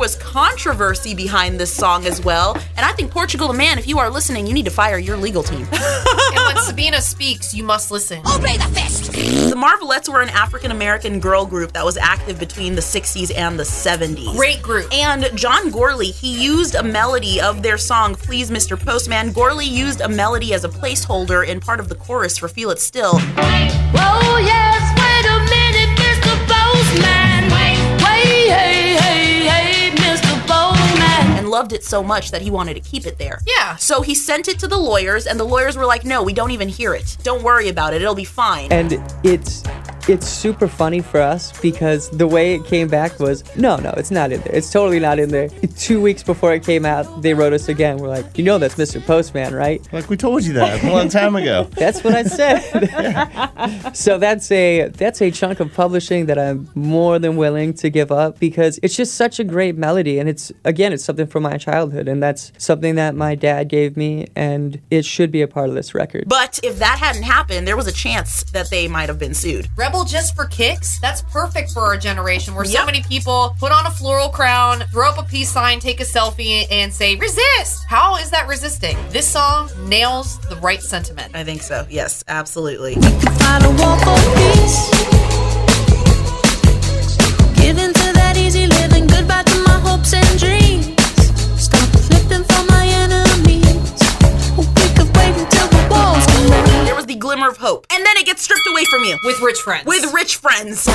Was 0.03 0.17
controversy 0.17 1.15
behind 1.15 1.57
this 1.61 1.73
song 1.73 2.05
as 2.05 2.21
well. 2.21 2.57
And 2.75 2.85
I 2.85 2.91
think 2.91 3.09
Portugal 3.09 3.47
the 3.47 3.53
Man, 3.53 3.79
if 3.79 3.87
you 3.87 3.99
are 3.99 4.09
listening, 4.09 4.45
you 4.45 4.53
need 4.53 4.65
to 4.65 4.71
fire 4.71 4.97
your 4.97 5.15
legal 5.15 5.43
team. 5.43 5.59
and 5.71 6.45
when 6.45 6.57
Sabina 6.57 6.99
speaks, 6.99 7.53
you 7.53 7.63
must 7.63 7.89
listen. 7.89 8.19
Obey 8.27 8.57
the 8.57 8.65
fist! 8.75 9.13
The 9.13 9.55
Marvelettes 9.55 10.09
were 10.09 10.21
an 10.21 10.27
African 10.27 10.71
American 10.71 11.21
girl 11.21 11.45
group 11.45 11.71
that 11.71 11.85
was 11.85 11.95
active 11.95 12.37
between 12.37 12.75
the 12.75 12.81
60s 12.81 13.33
and 13.33 13.57
the 13.57 13.63
70s. 13.63 14.35
Great 14.35 14.61
group. 14.61 14.93
And 14.93 15.29
John 15.37 15.71
Gourley, 15.71 16.11
he 16.11 16.43
used 16.43 16.75
a 16.75 16.83
melody 16.83 17.39
of 17.39 17.63
their 17.63 17.77
song, 17.77 18.15
Please 18.15 18.51
Mr. 18.51 18.77
Postman. 18.77 19.29
Gourley 19.29 19.69
used 19.69 20.01
a 20.01 20.09
melody 20.09 20.53
as 20.53 20.65
a 20.65 20.69
placeholder 20.69 21.47
in 21.47 21.61
part 21.61 21.79
of 21.79 21.87
the 21.87 21.95
chorus 21.95 22.37
for 22.37 22.49
Feel 22.49 22.71
It 22.71 22.79
Still. 22.79 23.13
Oh, 23.15 23.83
Whoa, 23.93 24.37
yes, 24.39 24.62
loved 31.53 31.71
it 31.71 31.83
so 31.83 32.01
much 32.01 32.31
that 32.31 32.41
he 32.41 32.49
wanted 32.49 32.73
to 32.73 32.79
keep 32.79 33.05
it 33.05 33.19
there. 33.19 33.39
Yeah. 33.45 33.75
So 33.75 34.01
he 34.01 34.15
sent 34.15 34.47
it 34.47 34.57
to 34.59 34.67
the 34.67 34.77
lawyers, 34.77 35.27
and 35.27 35.39
the 35.39 35.43
lawyers 35.43 35.77
were 35.77 35.85
like, 35.85 36.03
no, 36.03 36.23
we 36.23 36.33
don't 36.33 36.49
even 36.49 36.67
hear 36.67 36.95
it. 36.95 37.15
Don't 37.21 37.43
worry 37.43 37.69
about 37.69 37.93
it. 37.93 38.01
It'll 38.01 38.15
be 38.15 38.25
fine. 38.25 38.71
And 38.71 38.99
it's 39.23 39.61
it's 40.09 40.27
super 40.27 40.67
funny 40.67 41.01
for 41.01 41.21
us 41.21 41.57
because 41.61 42.09
the 42.09 42.27
way 42.27 42.55
it 42.55 42.65
came 42.65 42.87
back 42.87 43.19
was 43.19 43.43
no, 43.55 43.77
no, 43.77 43.91
it's 43.91 44.11
not 44.11 44.31
in 44.31 44.41
there. 44.41 44.53
It's 44.53 44.71
totally 44.71 44.99
not 44.99 45.17
in 45.17 45.29
there. 45.29 45.47
Two 45.77 46.01
weeks 46.01 46.23
before 46.23 46.53
it 46.53 46.63
came 46.63 46.85
out, 46.85 47.21
they 47.21 47.33
wrote 47.33 47.53
us 47.53 47.69
again. 47.69 47.97
We're 47.97 48.09
like, 48.09 48.37
you 48.37 48.43
know, 48.43 48.57
that's 48.57 48.75
Mr. 48.75 49.03
Postman, 49.03 49.53
right? 49.53 49.81
Like 49.93 50.09
we 50.09 50.17
told 50.17 50.43
you 50.43 50.53
that 50.53 50.83
a 50.83 50.91
long 50.91 51.07
time 51.09 51.35
ago. 51.35 51.63
That's 51.73 52.03
what 52.03 52.13
I 52.13 52.23
said. 52.23 53.93
so 53.93 54.17
that's 54.17 54.51
a 54.51 54.87
that's 54.89 55.21
a 55.21 55.31
chunk 55.31 55.59
of 55.59 55.73
publishing 55.73 56.25
that 56.27 56.39
I'm 56.39 56.69
more 56.75 57.19
than 57.19 57.35
willing 57.35 57.73
to 57.75 57.89
give 57.89 58.11
up 58.11 58.39
because 58.39 58.79
it's 58.81 58.95
just 58.95 59.15
such 59.15 59.39
a 59.39 59.43
great 59.43 59.77
melody 59.77 60.19
and 60.19 60.29
it's 60.29 60.51
again 60.63 60.93
it's 60.93 61.03
something 61.03 61.27
from 61.27 61.43
my 61.43 61.57
childhood 61.57 62.07
and 62.07 62.21
that's 62.21 62.51
something 62.57 62.95
that 62.95 63.15
my 63.15 63.35
dad 63.35 63.69
gave 63.69 63.97
me 63.97 64.27
and 64.35 64.81
it 64.89 65.05
should 65.05 65.31
be 65.31 65.41
a 65.41 65.47
part 65.47 65.69
of 65.69 65.75
this 65.75 65.93
record. 65.93 66.25
but 66.27 66.59
if 66.63 66.79
that 66.79 66.99
hadn't 66.99 67.23
happened, 67.23 67.67
there 67.67 67.77
was 67.77 67.87
a 67.87 67.91
chance 67.91 68.43
that 68.51 68.69
they 68.69 68.87
might 68.87 69.09
have 69.09 69.19
been 69.19 69.33
sued. 69.33 69.69
Rebel 69.75 69.92
just 70.01 70.35
for 70.35 70.45
kicks? 70.45 70.99
That's 70.99 71.21
perfect 71.21 71.71
for 71.71 71.81
our 71.81 71.97
generation 71.97 72.55
where 72.55 72.65
so 72.65 72.83
many 72.83 73.03
people 73.03 73.55
put 73.59 73.71
on 73.71 73.85
a 73.85 73.91
floral 73.91 74.29
crown, 74.29 74.79
throw 74.91 75.09
up 75.09 75.19
a 75.19 75.23
peace 75.23 75.51
sign, 75.51 75.79
take 75.79 75.99
a 75.99 76.03
selfie, 76.03 76.65
and 76.71 76.91
say, 76.91 77.15
resist! 77.15 77.85
How 77.87 78.17
is 78.17 78.31
that 78.31 78.47
resisting? 78.47 78.97
This 79.09 79.27
song 79.27 79.69
nails 79.87 80.39
the 80.49 80.55
right 80.57 80.81
sentiment. 80.81 81.35
I 81.35 81.43
think 81.43 81.61
so. 81.61 81.85
Yes, 81.89 82.23
absolutely. 82.27 82.95
Find 82.95 83.63
a 83.63 83.69
war 83.69 83.97
for 83.99 84.17
peace. 84.35 84.89
Give 87.61 87.77
in 87.77 87.93
to 87.93 88.13
that 88.13 88.33
easy 88.35 88.65
living. 88.65 89.05
Goodbye 89.05 89.43
to 89.43 89.63
my 89.63 89.79
hopes 89.79 90.13
and 90.13 90.39
dreams. 90.39 90.62
Glimmer 97.33 97.49
of 97.49 97.57
hope. 97.57 97.87
And 97.91 98.05
then 98.05 98.17
it 98.17 98.25
gets 98.25 98.43
stripped 98.43 98.67
away 98.71 98.85
from 98.85 99.03
you. 99.03 99.17
With 99.23 99.41
rich 99.41 99.59
friends. 99.59 99.85
With 99.87 100.13
rich 100.13 100.35
friends. 100.35 100.87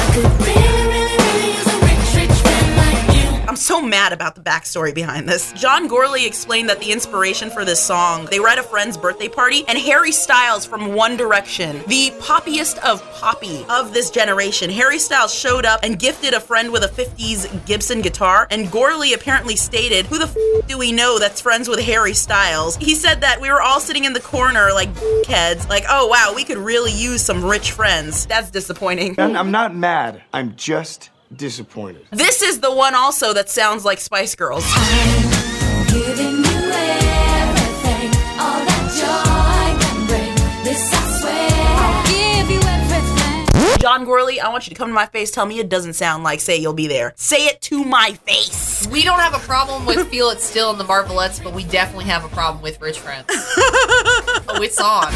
I'm 3.49 3.57
so 3.57 3.81
mad 3.81 4.13
about 4.13 4.35
the 4.35 4.43
backstory 4.43 4.95
behind 4.95 5.27
this. 5.27 5.55
John 5.55 5.89
Gourley 5.89 6.27
explained 6.27 6.69
that 6.69 6.81
the 6.81 6.93
inspiration 6.93 7.49
for 7.49 7.65
this 7.65 7.81
song, 7.83 8.27
they 8.27 8.41
were 8.41 8.49
at 8.49 8.59
a 8.59 8.63
friend's 8.63 8.99
birthday 8.99 9.27
party, 9.27 9.65
and 9.67 9.79
Harry 9.79 10.13
Styles 10.13 10.67
from 10.67 10.93
One 10.95 11.17
Direction, 11.17 11.83
the 11.87 12.11
poppiest 12.21 12.77
of 12.81 13.03
poppy 13.15 13.65
of 13.71 13.95
this 13.95 14.11
generation, 14.11 14.69
Harry 14.69 14.99
Styles 14.99 15.33
showed 15.33 15.65
up 15.65 15.81
and 15.83 15.99
gifted 15.99 16.35
a 16.35 16.41
friend 16.41 16.71
with 16.71 16.85
a 16.85 16.89
50s 16.89 17.65
Gibson 17.65 18.03
guitar, 18.03 18.47
and 18.51 18.67
Gourley 18.67 19.15
apparently 19.15 19.57
stated, 19.57 20.05
Who 20.05 20.19
the 20.19 20.27
f 20.27 20.37
do 20.69 20.77
we 20.77 20.93
know 20.93 21.19
that's 21.19 21.41
friends 21.41 21.71
with 21.71 21.81
Harry 21.81 22.13
Styles? 22.13 22.77
He 22.77 22.95
said 22.95 23.23
that 23.23 23.41
we 23.41 23.51
were 23.51 23.63
all 23.63 23.81
sitting 23.81 24.05
in 24.05 24.13
the 24.13 24.21
corner 24.21 24.75
like 24.75 24.95
heads, 25.25 25.67
like, 25.71 25.85
oh 25.89 26.07
wow, 26.07 26.35
we 26.37 26.45
could 26.45 26.59
really 26.59 26.93
use 26.93 27.23
some 27.23 27.43
rich 27.43 27.73
friends. 27.73 28.27
That's 28.27 28.51
disappointing. 28.51 29.15
And 29.17 29.39
I'm 29.39 29.51
not 29.51 29.75
mad. 29.75 30.23
I'm 30.35 30.55
just 30.55 31.09
disappointed. 31.35 32.07
This 32.11 32.43
is 32.43 32.61
the 32.61 32.73
one 32.73 32.95
also 32.95 33.33
that 33.35 33.49
sounds 33.49 33.85
like 33.85 34.01
Spice 34.01 34.35
Girls. 34.35 34.65
Giving 35.89 36.39
you 36.39 36.59
everything, 36.73 38.11
all 38.39 38.61
that 38.65 38.85
joy 38.99 39.81
can 39.83 40.07
bring. 40.07 40.35
This 40.65 40.93
I 40.93 41.21
swear. 41.21 41.49
I'll 41.79 42.05
give 42.07 42.51
you 42.51 42.61
everything. 42.61 43.79
John 43.81 44.07
Gourley, 44.07 44.39
I 44.39 44.49
want 44.51 44.67
you 44.67 44.71
to 44.71 44.77
come 44.77 44.89
to 44.89 44.95
my 44.95 45.07
face. 45.07 45.31
Tell 45.31 45.47
me 45.47 45.59
it 45.59 45.69
doesn't 45.69 45.95
sound 45.95 46.25
like 46.25 46.41
Say 46.41 46.57
You'll 46.57 46.73
Be 46.73 46.87
There. 46.89 47.13
Say 47.17 47.47
it 47.47 47.61
to 47.63 47.85
my 47.85 48.13
face. 48.25 48.87
We 48.91 49.03
don't 49.03 49.21
have 49.21 49.35
a 49.35 49.45
problem 49.47 49.87
with 49.87 50.09
Feel 50.09 50.31
It 50.31 50.41
Still 50.41 50.71
in 50.71 50.79
the 50.79 50.85
Marvelettes, 50.85 51.41
but 51.41 51.53
we 51.55 51.65
definitely 51.65 52.07
have 52.07 52.25
a 52.25 52.29
problem 52.29 52.63
with 52.63 52.81
Rich 52.81 53.01
Friends. 53.01 53.27
oh, 53.31 54.61
it's 54.63 54.81
on. 54.81 55.13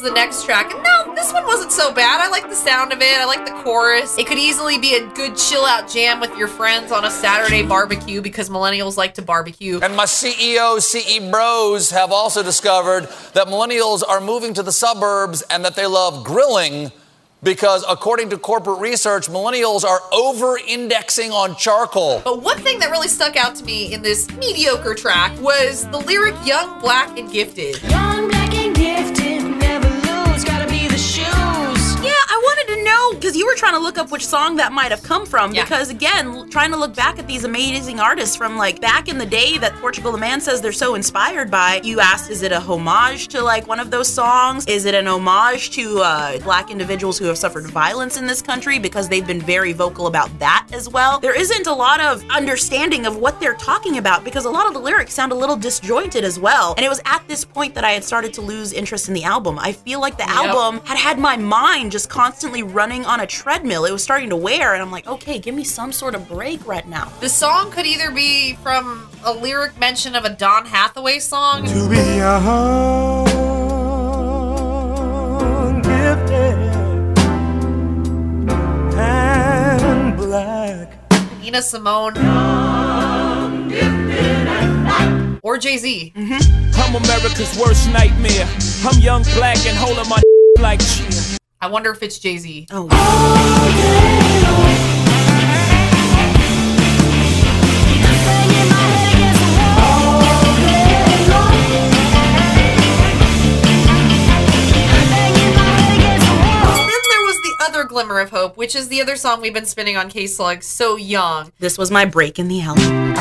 Was 0.00 0.08
the 0.10 0.14
next 0.14 0.44
track. 0.44 0.72
And 0.72 0.82
no, 0.82 1.14
this 1.14 1.32
one 1.32 1.44
wasn't 1.46 1.72
so 1.72 1.92
bad. 1.92 2.20
I 2.20 2.28
like 2.28 2.48
the 2.48 2.54
sound 2.54 2.92
of 2.92 3.00
it. 3.00 3.18
I 3.18 3.24
like 3.24 3.44
the 3.46 3.52
chorus. 3.62 4.16
It 4.18 4.26
could 4.26 4.38
easily 4.38 4.78
be 4.78 4.94
a 4.94 5.06
good 5.14 5.36
chill 5.36 5.64
out 5.64 5.88
jam 5.88 6.20
with 6.20 6.36
your 6.36 6.48
friends 6.48 6.92
on 6.92 7.04
a 7.04 7.10
Saturday 7.10 7.62
barbecue 7.62 8.20
because 8.20 8.48
millennials 8.48 8.96
like 8.96 9.14
to 9.14 9.22
barbecue. 9.22 9.80
And 9.80 9.96
my 9.96 10.04
CEO, 10.04 10.80
CE 10.80 11.30
bros 11.30 11.90
have 11.90 12.12
also 12.12 12.42
discovered 12.42 13.08
that 13.34 13.46
millennials 13.48 14.02
are 14.06 14.20
moving 14.20 14.54
to 14.54 14.62
the 14.62 14.72
suburbs 14.72 15.42
and 15.50 15.64
that 15.64 15.74
they 15.74 15.86
love 15.86 16.24
grilling 16.24 16.92
because, 17.42 17.84
according 17.88 18.30
to 18.30 18.38
corporate 18.38 18.80
research, 18.80 19.28
millennials 19.28 19.84
are 19.84 20.00
over 20.12 20.58
indexing 20.58 21.30
on 21.30 21.56
charcoal. 21.56 22.20
But 22.24 22.42
one 22.42 22.58
thing 22.58 22.80
that 22.80 22.90
really 22.90 23.08
stuck 23.08 23.36
out 23.36 23.54
to 23.56 23.64
me 23.64 23.92
in 23.92 24.02
this 24.02 24.28
mediocre 24.36 24.94
track 24.94 25.40
was 25.40 25.88
the 25.88 25.98
lyric 25.98 26.34
Young, 26.44 26.80
Black, 26.80 27.16
and 27.16 27.30
Gifted. 27.30 27.80
Young, 27.82 28.28
black, 28.28 28.54
and 28.54 28.74
gifted, 28.74 29.37
know 32.88 33.12
because 33.14 33.36
you 33.36 33.46
were 33.46 33.54
trying 33.54 33.74
to 33.74 33.78
look 33.78 33.98
up 33.98 34.10
which 34.10 34.26
song 34.26 34.56
that 34.56 34.72
might 34.72 34.90
have 34.90 35.02
come 35.02 35.26
from. 35.26 35.52
Yeah. 35.52 35.64
Because 35.64 35.90
again, 35.90 36.48
trying 36.50 36.70
to 36.70 36.76
look 36.76 36.94
back 36.94 37.18
at 37.18 37.26
these 37.26 37.44
amazing 37.44 38.00
artists 38.00 38.36
from 38.36 38.56
like 38.56 38.80
back 38.80 39.08
in 39.08 39.18
the 39.18 39.26
day 39.26 39.58
that 39.58 39.74
Portugal 39.76 40.12
the 40.12 40.18
Man 40.18 40.40
says 40.40 40.60
they're 40.60 40.72
so 40.72 40.94
inspired 40.94 41.50
by. 41.50 41.80
You 41.84 42.00
asked, 42.00 42.30
is 42.30 42.42
it 42.42 42.52
a 42.52 42.60
homage 42.60 43.28
to 43.28 43.42
like 43.42 43.66
one 43.66 43.80
of 43.80 43.90
those 43.90 44.08
songs? 44.08 44.66
Is 44.66 44.84
it 44.84 44.94
an 44.94 45.06
homage 45.06 45.70
to 45.70 46.00
uh, 46.00 46.38
black 46.40 46.70
individuals 46.70 47.18
who 47.18 47.26
have 47.26 47.38
suffered 47.38 47.66
violence 47.66 48.16
in 48.16 48.26
this 48.26 48.42
country? 48.42 48.78
Because 48.78 49.08
they've 49.08 49.26
been 49.26 49.40
very 49.40 49.72
vocal 49.72 50.06
about 50.06 50.36
that 50.38 50.66
as 50.72 50.88
well. 50.88 51.20
There 51.20 51.38
isn't 51.38 51.66
a 51.66 51.72
lot 51.72 52.00
of 52.00 52.24
understanding 52.30 53.06
of 53.06 53.16
what 53.16 53.40
they're 53.40 53.54
talking 53.54 53.98
about 53.98 54.24
because 54.24 54.44
a 54.44 54.50
lot 54.50 54.66
of 54.66 54.72
the 54.74 54.80
lyrics 54.80 55.14
sound 55.14 55.32
a 55.32 55.34
little 55.34 55.56
disjointed 55.56 56.24
as 56.24 56.38
well. 56.38 56.74
And 56.76 56.84
it 56.84 56.88
was 56.88 57.00
at 57.04 57.26
this 57.28 57.44
point 57.44 57.74
that 57.74 57.84
I 57.84 57.90
had 57.90 58.04
started 58.04 58.32
to 58.34 58.40
lose 58.40 58.72
interest 58.72 59.08
in 59.08 59.14
the 59.14 59.24
album. 59.24 59.58
I 59.58 59.72
feel 59.72 60.00
like 60.00 60.16
the 60.16 60.28
album 60.28 60.80
had 60.84 60.98
had 60.98 61.18
my 61.18 61.36
mind 61.36 61.92
just 61.92 62.08
constantly 62.08 62.62
running 62.78 63.04
on 63.04 63.18
a 63.18 63.26
treadmill. 63.26 63.84
It 63.86 63.90
was 63.90 64.04
starting 64.04 64.30
to 64.30 64.36
wear, 64.36 64.72
and 64.72 64.80
I'm 64.80 64.92
like, 64.92 65.08
okay, 65.08 65.40
give 65.40 65.52
me 65.52 65.64
some 65.64 65.90
sort 65.90 66.14
of 66.14 66.28
break 66.28 66.64
right 66.64 66.86
now. 66.86 67.06
The 67.18 67.28
song 67.28 67.72
could 67.72 67.86
either 67.86 68.12
be 68.12 68.54
from 68.62 69.10
a 69.24 69.32
lyric 69.32 69.76
mention 69.80 70.14
of 70.14 70.24
a 70.24 70.30
Don 70.30 70.64
Hathaway 70.64 71.18
song, 71.18 71.66
To 71.66 71.88
be 71.90 71.96
young, 71.96 73.24
gifted, 75.82 76.54
and 78.96 80.16
black. 80.16 80.94
Nina 81.40 81.60
Simone, 81.60 82.16
or 85.42 85.58
Jay 85.58 85.78
Z. 85.78 86.12
Mm-hmm. 86.14 86.80
I'm 86.80 86.94
America's 86.94 87.58
worst 87.58 87.90
nightmare. 87.90 88.48
I'm 88.84 89.00
young, 89.00 89.24
black, 89.34 89.66
and 89.66 89.76
holding 89.76 90.08
my 90.08 90.22
like 90.60 90.78
cheer. 90.78 91.17
I 91.60 91.66
wonder 91.68 91.90
if 91.90 92.02
it's 92.02 92.18
Jay 92.18 92.38
Z. 92.38 92.66
Oh, 92.70 92.88
Banging 97.38 98.68
my 98.68 98.84
head 98.90 99.14
against 99.14 99.40
the 99.40 99.56
wall. 99.76 101.28
Banging 105.12 105.54
my 105.54 105.70
head 105.78 105.92
against 105.98 106.26
the 106.26 106.34
wall. 106.34 106.76
Then 106.76 107.02
there 107.10 107.22
was 107.22 107.36
the 107.42 107.54
other 107.66 107.84
glimmer 107.84 108.18
of 108.20 108.30
hope, 108.30 108.56
which 108.56 108.74
is 108.74 108.88
the 108.88 109.00
other 109.00 109.16
song 109.16 109.40
we've 109.40 109.54
been 109.54 109.66
spinning 109.66 109.96
on 109.96 110.08
K 110.10 110.26
Slug, 110.26 110.62
So 110.62 110.96
Young. 110.96 111.52
this 111.58 111.78
was 111.78 111.90
my 111.90 112.04
break 112.04 112.38
in 112.38 112.48
the 112.48 112.60
album. 112.62 113.14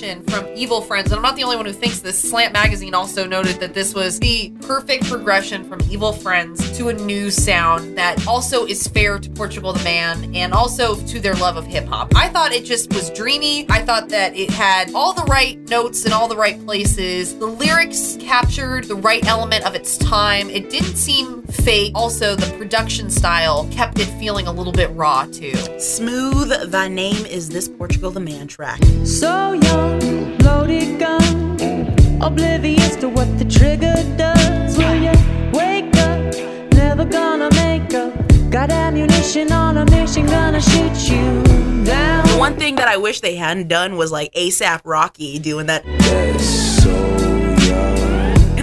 Natural 0.00 0.22
progression 0.22 0.22
from 0.24 0.56
Evil 0.56 0.80
Friends, 0.80 1.10
and 1.10 1.16
I'm 1.16 1.22
not 1.22 1.36
the 1.36 1.44
only 1.44 1.56
one 1.56 1.66
who 1.66 1.72
thinks 1.72 2.00
this. 2.00 2.18
Slant 2.18 2.52
Magazine 2.52 2.94
also 2.94 3.26
noted 3.26 3.60
that 3.60 3.74
this 3.74 3.94
was 3.94 4.18
the 4.18 4.50
perfect 4.62 5.04
progression 5.04 5.64
from 5.68 5.80
Evil 5.90 6.12
Friends 6.12 6.76
to 6.78 6.88
a 6.88 6.92
new 6.92 7.30
sound 7.30 7.96
that 7.96 8.26
also 8.26 8.66
is 8.66 8.86
fair 8.86 9.18
to 9.18 9.30
Portugal 9.30 9.72
the 9.72 9.82
Man 9.84 10.34
and 10.34 10.52
also 10.52 10.96
to 11.06 11.20
their 11.20 11.34
love 11.34 11.56
of 11.56 11.66
hip 11.66 11.86
hop. 11.86 12.14
I 12.14 12.28
thought 12.28 12.52
it 12.52 12.64
just 12.64 12.92
was 12.92 13.10
dreamy. 13.10 13.66
I 13.70 13.82
thought 13.82 14.08
that 14.10 14.34
it 14.36 14.50
had 14.50 14.92
all 14.94 15.12
the 15.12 15.24
right 15.24 15.58
notes 15.68 16.04
in 16.04 16.12
all 16.12 16.28
the 16.28 16.36
right 16.36 16.62
places. 16.64 17.36
The 17.38 17.46
lyrics 17.46 18.16
captured 18.20 18.84
the 18.84 18.96
right 18.96 19.24
element 19.26 19.66
of 19.66 19.74
its 19.74 19.96
time. 19.98 20.50
It 20.50 20.70
didn't 20.70 20.96
seem 20.96 21.42
fake. 21.42 21.92
Also, 21.94 22.34
the 22.34 22.56
production 22.56 23.10
style 23.10 23.68
kept 23.70 23.98
it 23.98 24.06
feeling 24.18 24.46
a 24.46 24.52
little 24.52 24.72
bit 24.72 24.90
raw 24.90 25.26
too. 25.26 25.54
Smooth, 25.78 26.70
thy 26.70 26.88
name 26.88 27.26
is 27.26 27.48
this 27.48 27.68
Portugal 27.68 28.10
the 28.10 28.20
Man 28.20 28.46
track. 28.46 28.82
So 29.04 29.52
young, 29.52 29.83
loaded 30.42 30.98
gun, 30.98 32.22
oblivious 32.22 32.96
to 32.96 33.08
what 33.08 33.28
the 33.38 33.44
trigger 33.44 33.94
does. 34.16 34.76
Will 34.76 34.94
you 34.94 35.12
wake 35.52 35.94
up? 35.96 36.18
Never 36.74 37.04
gonna 37.04 37.50
make 37.54 37.92
up. 37.94 38.12
Got 38.50 38.70
ammunition 38.70 39.52
on 39.52 39.76
a 39.76 39.84
mission, 39.86 40.26
gonna 40.26 40.60
shoot 40.60 40.96
you 41.10 41.42
down. 41.84 42.26
The 42.26 42.36
one 42.38 42.56
thing 42.56 42.76
that 42.76 42.88
I 42.88 42.96
wish 42.96 43.20
they 43.20 43.36
hadn't 43.36 43.68
done 43.68 43.96
was 43.96 44.10
like 44.12 44.32
ASAP 44.34 44.80
Rocky 44.84 45.38
doing 45.38 45.66
that. 45.66 45.84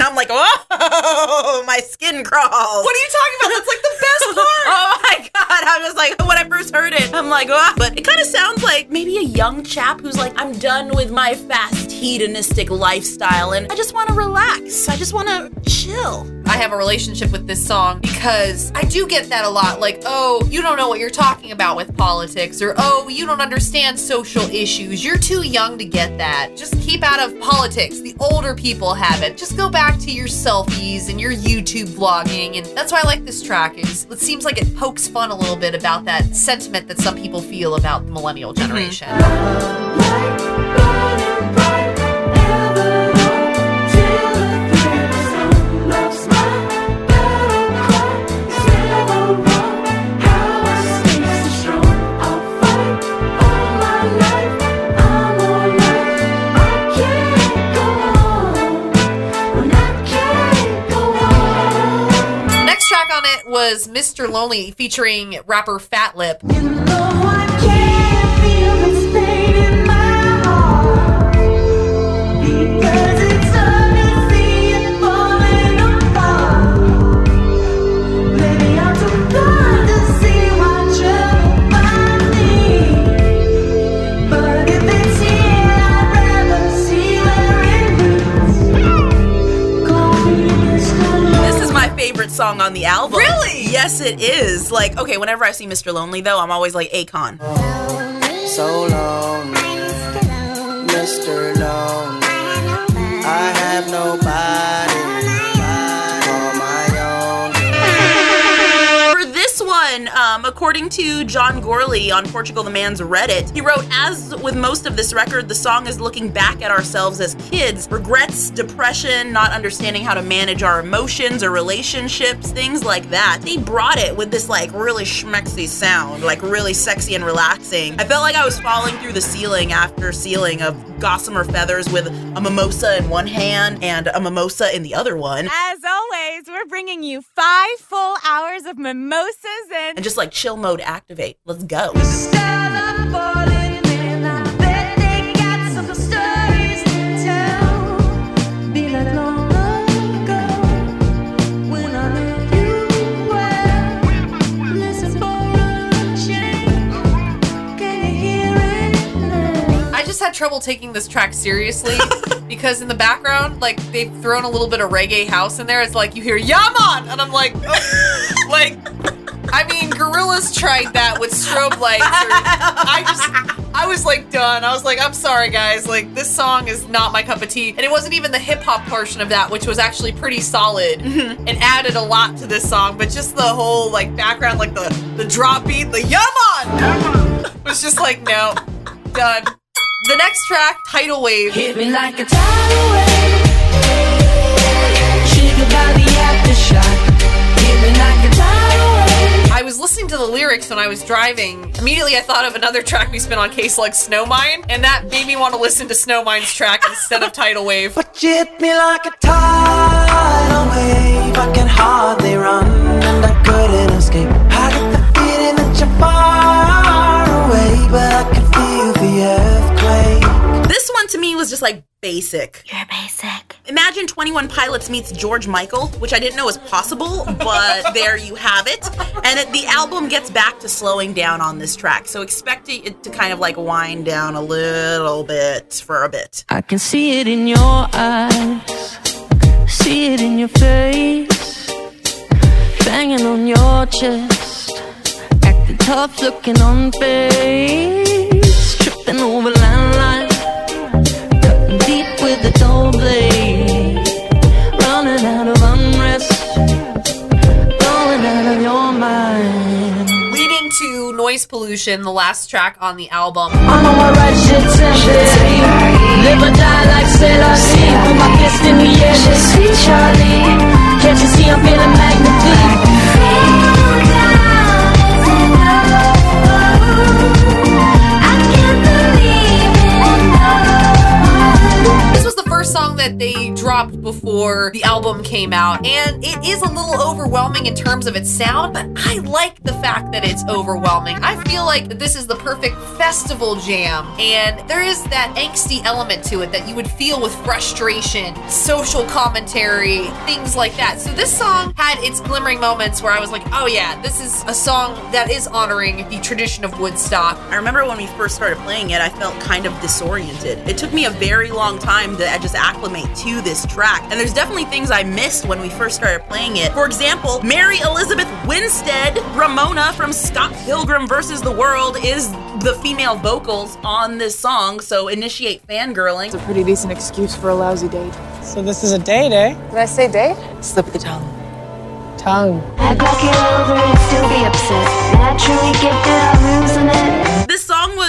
And 0.01 0.07
I'm 0.09 0.15
like, 0.15 0.29
oh, 0.31 1.63
my 1.67 1.77
skin 1.77 2.23
crawls. 2.23 2.49
What 2.49 2.95
are 2.95 3.03
you 3.05 3.09
talking 3.11 3.37
about? 3.39 3.49
That's 3.53 3.67
like 3.67 3.81
the 3.83 3.97
best 4.01 4.23
part. 4.33 4.65
Oh 4.65 4.99
my 5.03 5.29
god! 5.31 5.63
I'm 5.67 5.81
just 5.81 5.95
like 5.95 6.27
when 6.27 6.37
I 6.39 6.43
first 6.49 6.73
heard 6.75 6.93
it, 6.93 7.13
I'm 7.13 7.29
like, 7.29 7.49
oh. 7.51 7.73
But 7.77 7.99
it 7.99 8.03
kind 8.03 8.19
of 8.19 8.25
sounds 8.25 8.63
like 8.63 8.89
maybe 8.89 9.17
a 9.17 9.21
young 9.21 9.63
chap 9.63 10.01
who's 10.01 10.17
like, 10.17 10.33
I'm 10.37 10.53
done 10.53 10.89
with 10.95 11.11
my 11.11 11.35
fast 11.35 11.90
hedonistic 12.01 12.71
lifestyle, 12.71 13.51
and 13.51 13.71
I 13.71 13.75
just 13.75 13.93
want 13.93 14.09
to 14.09 14.15
relax. 14.15 14.89
I 14.89 14.95
just 14.95 15.13
want 15.13 15.27
to 15.27 15.51
chill. 15.69 16.27
I 16.47 16.57
have 16.57 16.73
a 16.73 16.77
relationship 16.77 17.31
with 17.31 17.45
this 17.45 17.65
song 17.65 17.99
because 18.01 18.71
I 18.73 18.81
do 18.81 19.07
get 19.07 19.29
that 19.29 19.45
a 19.45 19.49
lot. 19.49 19.79
Like, 19.79 20.01
oh, 20.05 20.45
you 20.49 20.63
don't 20.63 20.77
know 20.77 20.89
what 20.89 20.99
you're 20.99 21.11
talking 21.11 21.51
about 21.51 21.77
with 21.77 21.95
politics, 21.95 22.59
or 22.61 22.73
oh, 22.77 23.07
you 23.07 23.27
don't 23.27 23.39
understand 23.39 23.99
social 23.99 24.41
issues. 24.49 25.05
You're 25.05 25.19
too 25.19 25.43
young 25.43 25.77
to 25.77 25.85
get 25.85 26.17
that. 26.17 26.57
Just 26.57 26.73
keep 26.81 27.03
out 27.03 27.19
of 27.19 27.39
politics. 27.39 27.99
The 27.99 28.15
older 28.19 28.55
people 28.55 28.95
have 28.95 29.21
it. 29.21 29.37
Just 29.37 29.55
go 29.55 29.69
back 29.69 29.99
to 29.99 30.11
your 30.11 30.27
selfies 30.27 31.07
and 31.07 31.21
your 31.21 31.31
YouTube 31.31 31.89
vlogging. 31.89 32.57
And 32.57 32.65
that's 32.75 32.91
why 32.91 33.01
I 33.03 33.07
like 33.07 33.25
this 33.25 33.43
track. 33.43 33.77
Is 33.77 34.07
it 34.09 34.19
seems 34.19 34.43
like 34.43 34.57
it 34.57 34.75
pokes 34.75 35.07
fun 35.07 35.29
a 35.29 35.35
little 35.35 35.55
bit 35.55 35.75
about 35.75 36.05
that 36.05 36.35
sentiment 36.35 36.87
that 36.87 36.99
some 36.99 37.15
people 37.15 37.41
feel 37.41 37.75
about 37.75 38.07
the 38.07 38.11
millennial 38.11 38.53
mm-hmm. 38.53 38.67
generation. 38.67 39.07
Next 40.01 40.60
Mr. 64.01 64.27
Lonely 64.27 64.71
featuring 64.71 65.37
rapper 65.45 65.77
Fat 65.77 66.17
Lip. 66.17 66.41
Yes, 93.81 93.99
it 93.99 94.21
is. 94.21 94.71
Like, 94.71 94.95
okay, 94.99 95.17
whenever 95.17 95.43
I 95.43 95.53
see 95.53 95.65
Mr. 95.65 95.91
Lonely, 95.91 96.21
though, 96.21 96.39
I'm 96.39 96.51
always 96.51 96.75
like, 96.75 96.91
Akon. 96.91 97.39
So 98.47 98.85
lonely, 98.85 99.40
according 110.71 110.87
to 110.87 111.25
John 111.25 111.61
Gourley 111.61 112.15
on 112.15 112.25
Portugal 112.27 112.63
the 112.63 112.69
Man's 112.69 113.01
Reddit, 113.01 113.53
he 113.53 113.59
wrote, 113.59 113.85
As 113.91 114.33
with 114.37 114.55
most 114.55 114.85
of 114.85 114.95
this 114.95 115.11
record, 115.11 115.49
the 115.49 115.53
song 115.53 115.85
is 115.85 115.99
looking 115.99 116.29
back 116.29 116.61
at 116.61 116.71
ourselves 116.71 117.19
as 117.19 117.35
kids, 117.49 117.89
regrets, 117.91 118.49
depression, 118.49 119.33
not 119.33 119.51
understanding 119.51 120.01
how 120.01 120.13
to 120.13 120.21
manage 120.21 120.63
our 120.63 120.79
emotions 120.79 121.43
or 121.43 121.49
relationships, 121.49 122.51
things 122.51 122.85
like 122.85 123.09
that. 123.09 123.41
They 123.41 123.57
brought 123.57 123.97
it 123.97 124.15
with 124.15 124.31
this 124.31 124.47
like 124.47 124.71
really 124.71 125.03
schmexy 125.03 125.67
sound, 125.67 126.23
like 126.23 126.41
really 126.41 126.73
sexy 126.73 127.15
and 127.15 127.25
relaxing. 127.25 127.99
I 127.99 128.05
felt 128.05 128.21
like 128.21 128.35
I 128.35 128.45
was 128.45 128.57
falling 128.61 128.95
through 128.99 129.11
the 129.11 129.19
ceiling 129.19 129.73
after 129.73 130.13
ceiling 130.13 130.61
of 130.61 130.99
gossamer 131.01 131.43
feathers 131.43 131.91
with 131.91 132.07
a 132.07 132.39
mimosa 132.39 132.95
in 132.97 133.09
one 133.09 133.27
hand 133.27 133.83
and 133.83 134.07
a 134.07 134.21
mimosa 134.21 134.73
in 134.73 134.83
the 134.83 134.95
other 134.95 135.17
one. 135.17 135.49
As 135.51 135.79
always, 135.83 136.47
we're 136.47 136.67
bringing 136.67 137.03
you 137.03 137.21
five 137.21 137.77
full 137.79 138.15
hours 138.23 138.65
of 138.65 138.77
mimosas 138.77 139.35
and 139.73 139.97
And 139.97 140.03
just 140.03 140.15
like 140.15 140.31
chill 140.31 140.60
mode 140.61 140.81
activate. 140.81 141.37
Let's 141.45 141.63
go. 141.63 141.91
I 159.93 160.03
just 160.03 160.19
had 160.19 160.33
trouble 160.33 160.59
taking 160.59 160.93
this 160.93 161.07
track 161.07 161.33
seriously 161.33 161.95
because 162.47 162.81
in 162.81 162.87
the 162.87 162.95
background, 162.95 163.61
like 163.61 163.77
they've 163.91 164.11
thrown 164.21 164.43
a 164.43 164.49
little 164.49 164.67
bit 164.67 164.81
of 164.81 164.89
reggae 164.89 165.27
house 165.27 165.59
in 165.59 165.67
there. 165.67 165.81
It's 165.81 165.95
like 165.95 166.15
you 166.15 166.23
hear 166.23 166.35
Yaman, 166.37 167.07
and 167.07 167.21
I'm 167.21 167.31
like, 167.31 167.53
oh, 167.55 168.47
like, 168.49 168.77
I 169.53 169.65
mean, 169.69 169.91
Gorillaz 169.91 170.57
tried 170.57 170.93
that 170.93 171.19
with 171.19 171.31
strobe 171.31 171.77
lights. 171.79 172.03
Or, 172.03 172.07
I 172.07 173.03
just, 173.07 173.29
I 173.75 173.85
was 173.87 174.05
like 174.05 174.31
done. 174.31 174.63
I 174.63 174.71
was 174.73 174.83
like, 174.83 175.01
I'm 175.01 175.13
sorry, 175.13 175.49
guys. 175.49 175.87
Like 175.87 176.13
this 176.13 176.33
song 176.33 176.67
is 176.67 176.87
not 176.87 177.11
my 177.11 177.23
cup 177.23 177.41
of 177.41 177.49
tea, 177.49 177.69
and 177.69 177.81
it 177.81 177.91
wasn't 177.91 178.13
even 178.13 178.31
the 178.31 178.39
hip 178.39 178.59
hop 178.59 178.85
portion 178.87 179.21
of 179.21 179.29
that, 179.29 179.49
which 179.49 179.67
was 179.67 179.77
actually 179.77 180.11
pretty 180.11 180.39
solid 180.39 180.99
mm-hmm. 180.99 181.47
and 181.47 181.57
added 181.61 181.95
a 181.95 182.01
lot 182.01 182.37
to 182.37 182.47
this 182.47 182.67
song. 182.67 182.97
But 182.97 183.09
just 183.09 183.35
the 183.35 183.41
whole 183.41 183.91
like 183.91 184.15
background, 184.15 184.59
like 184.59 184.73
the 184.73 184.89
the 185.17 185.25
drop 185.25 185.65
beat, 185.65 185.91
the 185.91 186.01
Yaman, 186.01 187.63
was 187.63 187.81
just 187.81 187.99
like, 187.99 188.21
no, 188.23 188.53
done. 189.13 189.43
The 190.07 190.15
next 190.15 190.47
track, 190.47 190.77
Tidal 190.89 191.21
Wave. 191.21 191.53
Hit 191.53 191.77
me 191.77 191.91
like 191.91 192.19
a 192.19 192.25
tidal 192.25 192.91
wave. 192.91 193.51
Triggered 195.29 195.69
by 195.69 196.10
listening 199.81 200.07
to 200.07 200.15
the 200.15 200.25
lyrics 200.25 200.69
when 200.69 200.77
I 200.77 200.87
was 200.87 201.03
driving. 201.03 201.73
Immediately, 201.79 202.15
I 202.15 202.21
thought 202.21 202.45
of 202.45 202.53
another 202.53 202.83
track 202.83 203.11
we 203.11 203.17
spent 203.17 203.39
on 203.39 203.49
K 203.49 203.67
Slug 203.67 203.93
Snowmine, 203.93 204.63
and 204.69 204.83
that 204.83 205.09
made 205.09 205.25
me 205.25 205.35
want 205.35 205.55
to 205.55 205.59
listen 205.59 205.87
to 205.87 205.95
Snowmine's 205.95 206.53
track 206.53 206.83
instead 206.87 207.23
of 207.23 207.33
Tidal 207.33 207.65
Wave. 207.65 207.95
But 207.95 208.21
you 208.21 208.29
hit 208.29 208.61
me 208.61 208.71
like 208.77 209.07
a 209.07 209.11
tidal 209.19 210.65
wave. 210.69 211.35
I 211.35 211.51
can 211.55 211.67
hardly 211.67 212.35
run, 212.35 212.67
and 212.67 213.25
I 213.25 213.43
couldn't 213.43 213.97
escape. 213.97 214.29
I 214.29 214.69
get 214.69 214.91
the 214.91 215.19
feeling 215.19 215.55
that 215.55 215.79
you're 215.79 215.99
far 215.99 217.25
away, 217.45 217.87
but 217.89 218.13
I 218.13 218.23
can 218.31 218.45
feel 218.53 218.93
the 219.01 219.11
earthquake. 219.33 220.67
This 220.69 220.91
one 220.93 221.07
to 221.07 221.17
me 221.17 221.35
was 221.35 221.49
just 221.49 221.63
like 221.63 221.83
basic. 222.01 222.63
You're 222.71 222.85
basic. 222.85 223.40
Imagine 223.71 224.05
21 224.05 224.49
Pilots 224.49 224.89
meets 224.89 225.13
George 225.13 225.47
Michael, 225.47 225.87
which 225.99 226.11
I 226.11 226.19
didn't 226.19 226.35
know 226.35 226.43
was 226.43 226.57
possible, 226.57 227.23
but 227.25 227.89
there 227.93 228.17
you 228.17 228.35
have 228.35 228.67
it. 228.67 228.85
And 229.23 229.39
it, 229.39 229.49
the 229.53 229.65
album 229.65 230.09
gets 230.09 230.29
back 230.29 230.59
to 230.59 230.67
slowing 230.67 231.13
down 231.13 231.39
on 231.39 231.57
this 231.57 231.77
track, 231.77 232.09
so 232.09 232.21
expect 232.21 232.67
it 232.67 233.01
to 233.03 233.09
kind 233.09 233.31
of 233.31 233.39
like 233.39 233.55
wind 233.55 234.03
down 234.03 234.35
a 234.35 234.41
little 234.41 235.23
bit 235.23 235.81
for 235.85 236.03
a 236.03 236.09
bit. 236.09 236.43
I 236.49 236.59
can 236.59 236.79
see 236.79 237.21
it 237.21 237.29
in 237.29 237.47
your 237.47 237.87
eyes, 237.93 238.99
see 239.69 240.15
it 240.15 240.19
in 240.19 240.37
your 240.37 240.49
face, 240.49 241.71
banging 242.83 243.25
on 243.25 243.47
your 243.47 243.85
chest, 243.85 244.81
acting 245.45 245.77
tough, 245.77 246.21
looking 246.21 246.59
on 246.59 246.91
face, 246.91 248.75
tripping 248.79 249.21
over 249.21 249.49
landlines. 249.49 250.31
Pollution, 251.71 252.41
the 252.41 252.51
last 252.51 252.61
track 252.61 252.71
on 252.71 252.91
the 252.91 253.40
mind. 259.01 260.09
Leading 260.31 260.69
to 260.69 261.13
Noise 261.13 261.47
Pollution, 261.47 262.03
the 262.03 262.11
last 262.11 262.51
track 262.51 262.77
on 262.79 262.97
the 262.97 263.09
album. 263.09 263.51
Album 285.11 285.25
came 285.25 285.51
out, 285.51 285.85
and 285.85 286.23
it 286.23 286.47
is 286.47 286.61
a 286.61 286.67
little 286.67 287.01
overwhelming 287.01 287.65
in 287.65 287.75
terms 287.75 288.07
of 288.07 288.15
its 288.15 288.29
sound, 288.29 288.73
but 288.73 288.87
I 288.95 289.15
like 289.15 289.61
the 289.63 289.73
fact 289.73 290.13
that 290.13 290.23
it's 290.23 290.45
overwhelming. 290.47 291.17
I 291.21 291.43
feel 291.43 291.65
like 291.65 291.99
this 291.99 292.15
is 292.15 292.27
the 292.27 292.37
perfect 292.37 292.77
festival 292.97 293.57
jam, 293.57 294.05
and 294.17 294.65
there 294.69 294.81
is 294.81 295.03
that 295.05 295.35
angsty 295.35 295.83
element 295.83 296.23
to 296.25 296.43
it 296.43 296.53
that 296.53 296.65
you 296.65 296.75
would 296.75 296.89
feel 296.89 297.21
with 297.21 297.35
frustration, 297.43 298.33
social 298.49 299.03
commentary, 299.07 300.05
things 300.25 300.55
like 300.55 300.77
that. 300.77 301.01
So 301.01 301.11
this 301.11 301.37
song 301.37 301.73
had 301.75 302.01
its 302.05 302.21
glimmering 302.21 302.61
moments 302.61 303.01
where 303.01 303.11
I 303.11 303.19
was 303.19 303.31
like, 303.31 303.43
oh 303.51 303.67
yeah, 303.67 304.01
this 304.01 304.21
is 304.21 304.45
a 304.47 304.53
song 304.53 304.95
that 305.11 305.29
is 305.29 305.45
honoring 305.45 306.07
the 306.07 306.21
tradition 306.21 306.63
of 306.63 306.79
Woodstock. 306.79 307.37
I 307.51 307.57
remember 307.57 307.85
when 307.85 307.97
we 307.97 308.07
first 308.07 308.35
started 308.35 308.59
playing 308.59 308.91
it, 308.91 309.01
I 309.01 309.09
felt 309.09 309.37
kind 309.41 309.65
of 309.65 309.77
disoriented. 309.81 310.59
It 310.69 310.77
took 310.77 310.93
me 310.93 311.03
a 311.03 311.09
very 311.09 311.51
long 311.51 311.79
time 311.79 312.15
to 312.15 312.23
just 312.41 312.55
acclimate 312.55 313.13
to 313.17 313.41
this 313.41 313.65
track. 313.65 314.03
And 314.03 314.13
there's 314.13 314.33
definitely 314.33 314.65
things 314.65 314.89
I 314.89 315.00
missed 315.03 315.45
when 315.45 315.61
we 315.61 315.69
first 315.69 315.95
started 315.95 316.23
playing 316.27 316.57
it. 316.57 316.71
For 316.73 316.85
example, 316.85 317.41
Mary 317.41 317.79
Elizabeth 317.79 318.27
Winstead, 318.47 319.17
Ramona 319.35 319.93
from 319.93 320.13
Scott 320.13 320.53
Pilgrim 320.65 321.07
versus 321.07 321.41
the 321.41 321.51
World, 321.51 321.97
is 322.03 322.31
the 322.63 322.77
female 322.81 323.15
vocals 323.15 323.77
on 323.83 324.17
this 324.17 324.37
song. 324.37 324.79
So 324.79 325.07
initiate 325.07 325.65
fangirling. 325.67 326.27
It's 326.27 326.35
a 326.35 326.39
pretty 326.39 326.63
decent 326.63 326.91
excuse 326.91 327.35
for 327.35 327.49
a 327.49 327.55
lousy 327.55 327.89
date. 327.89 328.13
So 328.43 328.61
this 328.61 328.83
is 328.83 328.91
a 328.91 328.99
date, 328.99 329.31
eh? 329.31 329.53
Did 329.69 329.77
I 329.77 329.85
say 329.85 330.11
date? 330.11 330.37
Slip 330.61 330.85
the 330.87 330.99
tongue. 330.99 331.27
Tongue. 332.17 332.61
I'd 332.77 332.97
back 332.97 333.23
it 333.23 333.35
over 333.59 333.73
and 333.73 333.99
still 333.99 334.29
be 334.29 334.45
upset. 334.45 334.87
Naturally 335.13 335.71
gifted, 335.73 335.91
I'm 335.93 336.61
losing 336.61 336.87
it. 336.89 337.40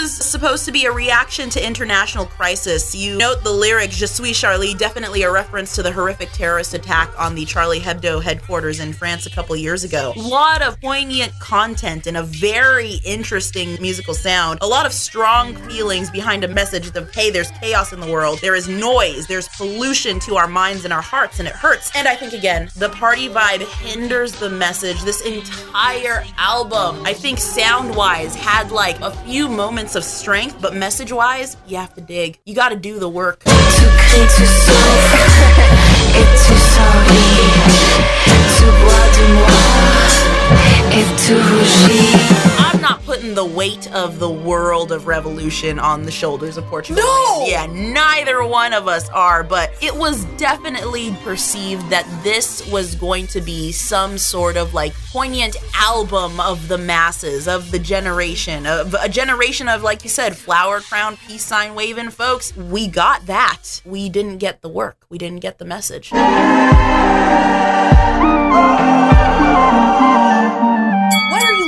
Was 0.03 0.11
supposed 0.11 0.65
to 0.65 0.73
be 0.73 0.87
a 0.87 0.91
reaction 0.91 1.49
to 1.51 1.65
international 1.65 2.27
crisis. 2.27 2.93
You 2.93 3.17
note 3.17 3.45
the 3.45 3.53
lyrics, 3.53 3.97
Je 3.97 4.07
suis 4.07 4.37
Charlie, 4.37 4.75
definitely 4.75 5.23
a 5.23 5.31
reference 5.31 5.77
to 5.77 5.83
the 5.85 5.93
horrific 5.93 6.33
terrorist 6.33 6.75
attack 6.75 7.09
on 7.17 7.37
the 7.37 7.45
Charlie 7.45 7.79
Hebdo 7.79 8.21
headquarters 8.21 8.81
in 8.81 8.93
France 8.93 9.27
a 9.27 9.31
couple 9.31 9.55
years 9.55 9.85
ago. 9.85 10.13
A 10.17 10.21
lot 10.21 10.61
of 10.61 10.81
poignant 10.81 11.33
content 11.39 12.09
and 12.09 12.17
a 12.17 12.25
very 12.25 12.95
interesting 13.05 13.81
musical 13.81 14.13
sound. 14.13 14.59
A 14.61 14.67
lot 14.67 14.87
of 14.87 14.93
strong 14.93 15.55
feelings 15.69 16.11
behind 16.11 16.43
a 16.43 16.49
message 16.49 16.89
of, 16.97 17.15
hey, 17.15 17.31
there's 17.31 17.53
chaos 17.53 17.93
in 17.93 18.01
the 18.01 18.11
world. 18.11 18.41
There 18.41 18.57
is 18.57 18.69
noise. 18.69 19.29
There's 19.29 19.47
pollution 19.51 20.19
to 20.21 20.35
our 20.35 20.49
minds 20.49 20.85
and 20.85 20.93
our 20.93 21.01
hearts, 21.01 21.39
and 21.39 21.47
it 21.47 21.55
hurts. 21.55 21.93
And 21.95 22.09
I 22.09 22.17
think, 22.17 22.33
again, 22.33 22.71
the 22.75 22.89
party 22.89 23.29
vibe 23.29 23.63
hinders 23.85 24.33
the 24.33 24.51
message. 24.51 25.01
This 25.03 25.21
entire 25.21 26.25
album, 26.39 27.07
I 27.07 27.13
think 27.13 27.39
sound 27.39 27.95
wise, 27.95 28.35
had 28.35 28.73
like 28.73 28.99
a 28.99 29.13
few 29.13 29.49
moments 29.49 29.92
of 29.97 30.05
strength, 30.05 30.61
but 30.61 30.75
message 30.75 31.13
wise, 31.13 31.57
you 31.67 31.77
have 31.77 31.95
to 31.95 32.01
dig. 32.01 32.39
You 32.45 32.55
got 32.55 32.71
to 32.71 32.77
do 32.77 32.99
the 32.99 33.09
work. 33.09 33.43
Putting 43.23 43.37
the 43.37 43.45
weight 43.45 43.89
of 43.93 44.19
the 44.19 44.29
world 44.29 44.91
of 44.91 45.07
revolution 45.07 45.79
on 45.79 46.03
the 46.03 46.11
shoulders 46.11 46.57
of 46.57 46.65
Portugal. 46.67 47.01
No! 47.05 47.45
Yeah, 47.47 47.67
neither 47.67 48.45
one 48.45 48.73
of 48.73 48.89
us 48.89 49.09
are, 49.11 49.45
but 49.45 49.73
it 49.81 49.95
was 49.95 50.25
definitely 50.39 51.15
perceived 51.23 51.89
that 51.91 52.05
this 52.25 52.69
was 52.73 52.97
going 52.97 53.29
to 53.29 53.41
be 53.41 53.71
some 53.71 54.19
sort 54.19 54.57
of 54.57 54.75
like 54.75 54.93
poignant 55.13 55.55
album 55.77 56.41
of 56.41 56.67
the 56.67 56.79
masses, 56.79 57.47
of 57.47 57.71
the 57.71 57.79
generation, 57.79 58.67
of 58.67 58.93
a 58.95 59.09
generation 59.09 59.69
of, 59.69 59.85
like 59.85 60.03
you 60.03 60.11
said, 60.11 60.37
flower 60.37 60.81
crown, 60.81 61.17
peace 61.29 61.45
sign 61.45 61.77
waving 61.77 62.11
folks. 62.11 62.57
We 62.57 62.89
got 62.89 63.27
that. 63.27 63.83
We 63.85 64.09
didn't 64.09 64.39
get 64.39 64.63
the 64.63 64.69
work, 64.69 64.97
we 65.09 65.19
didn't 65.19 65.43
get 65.43 65.59
the 65.59 65.65
message. 65.65 66.11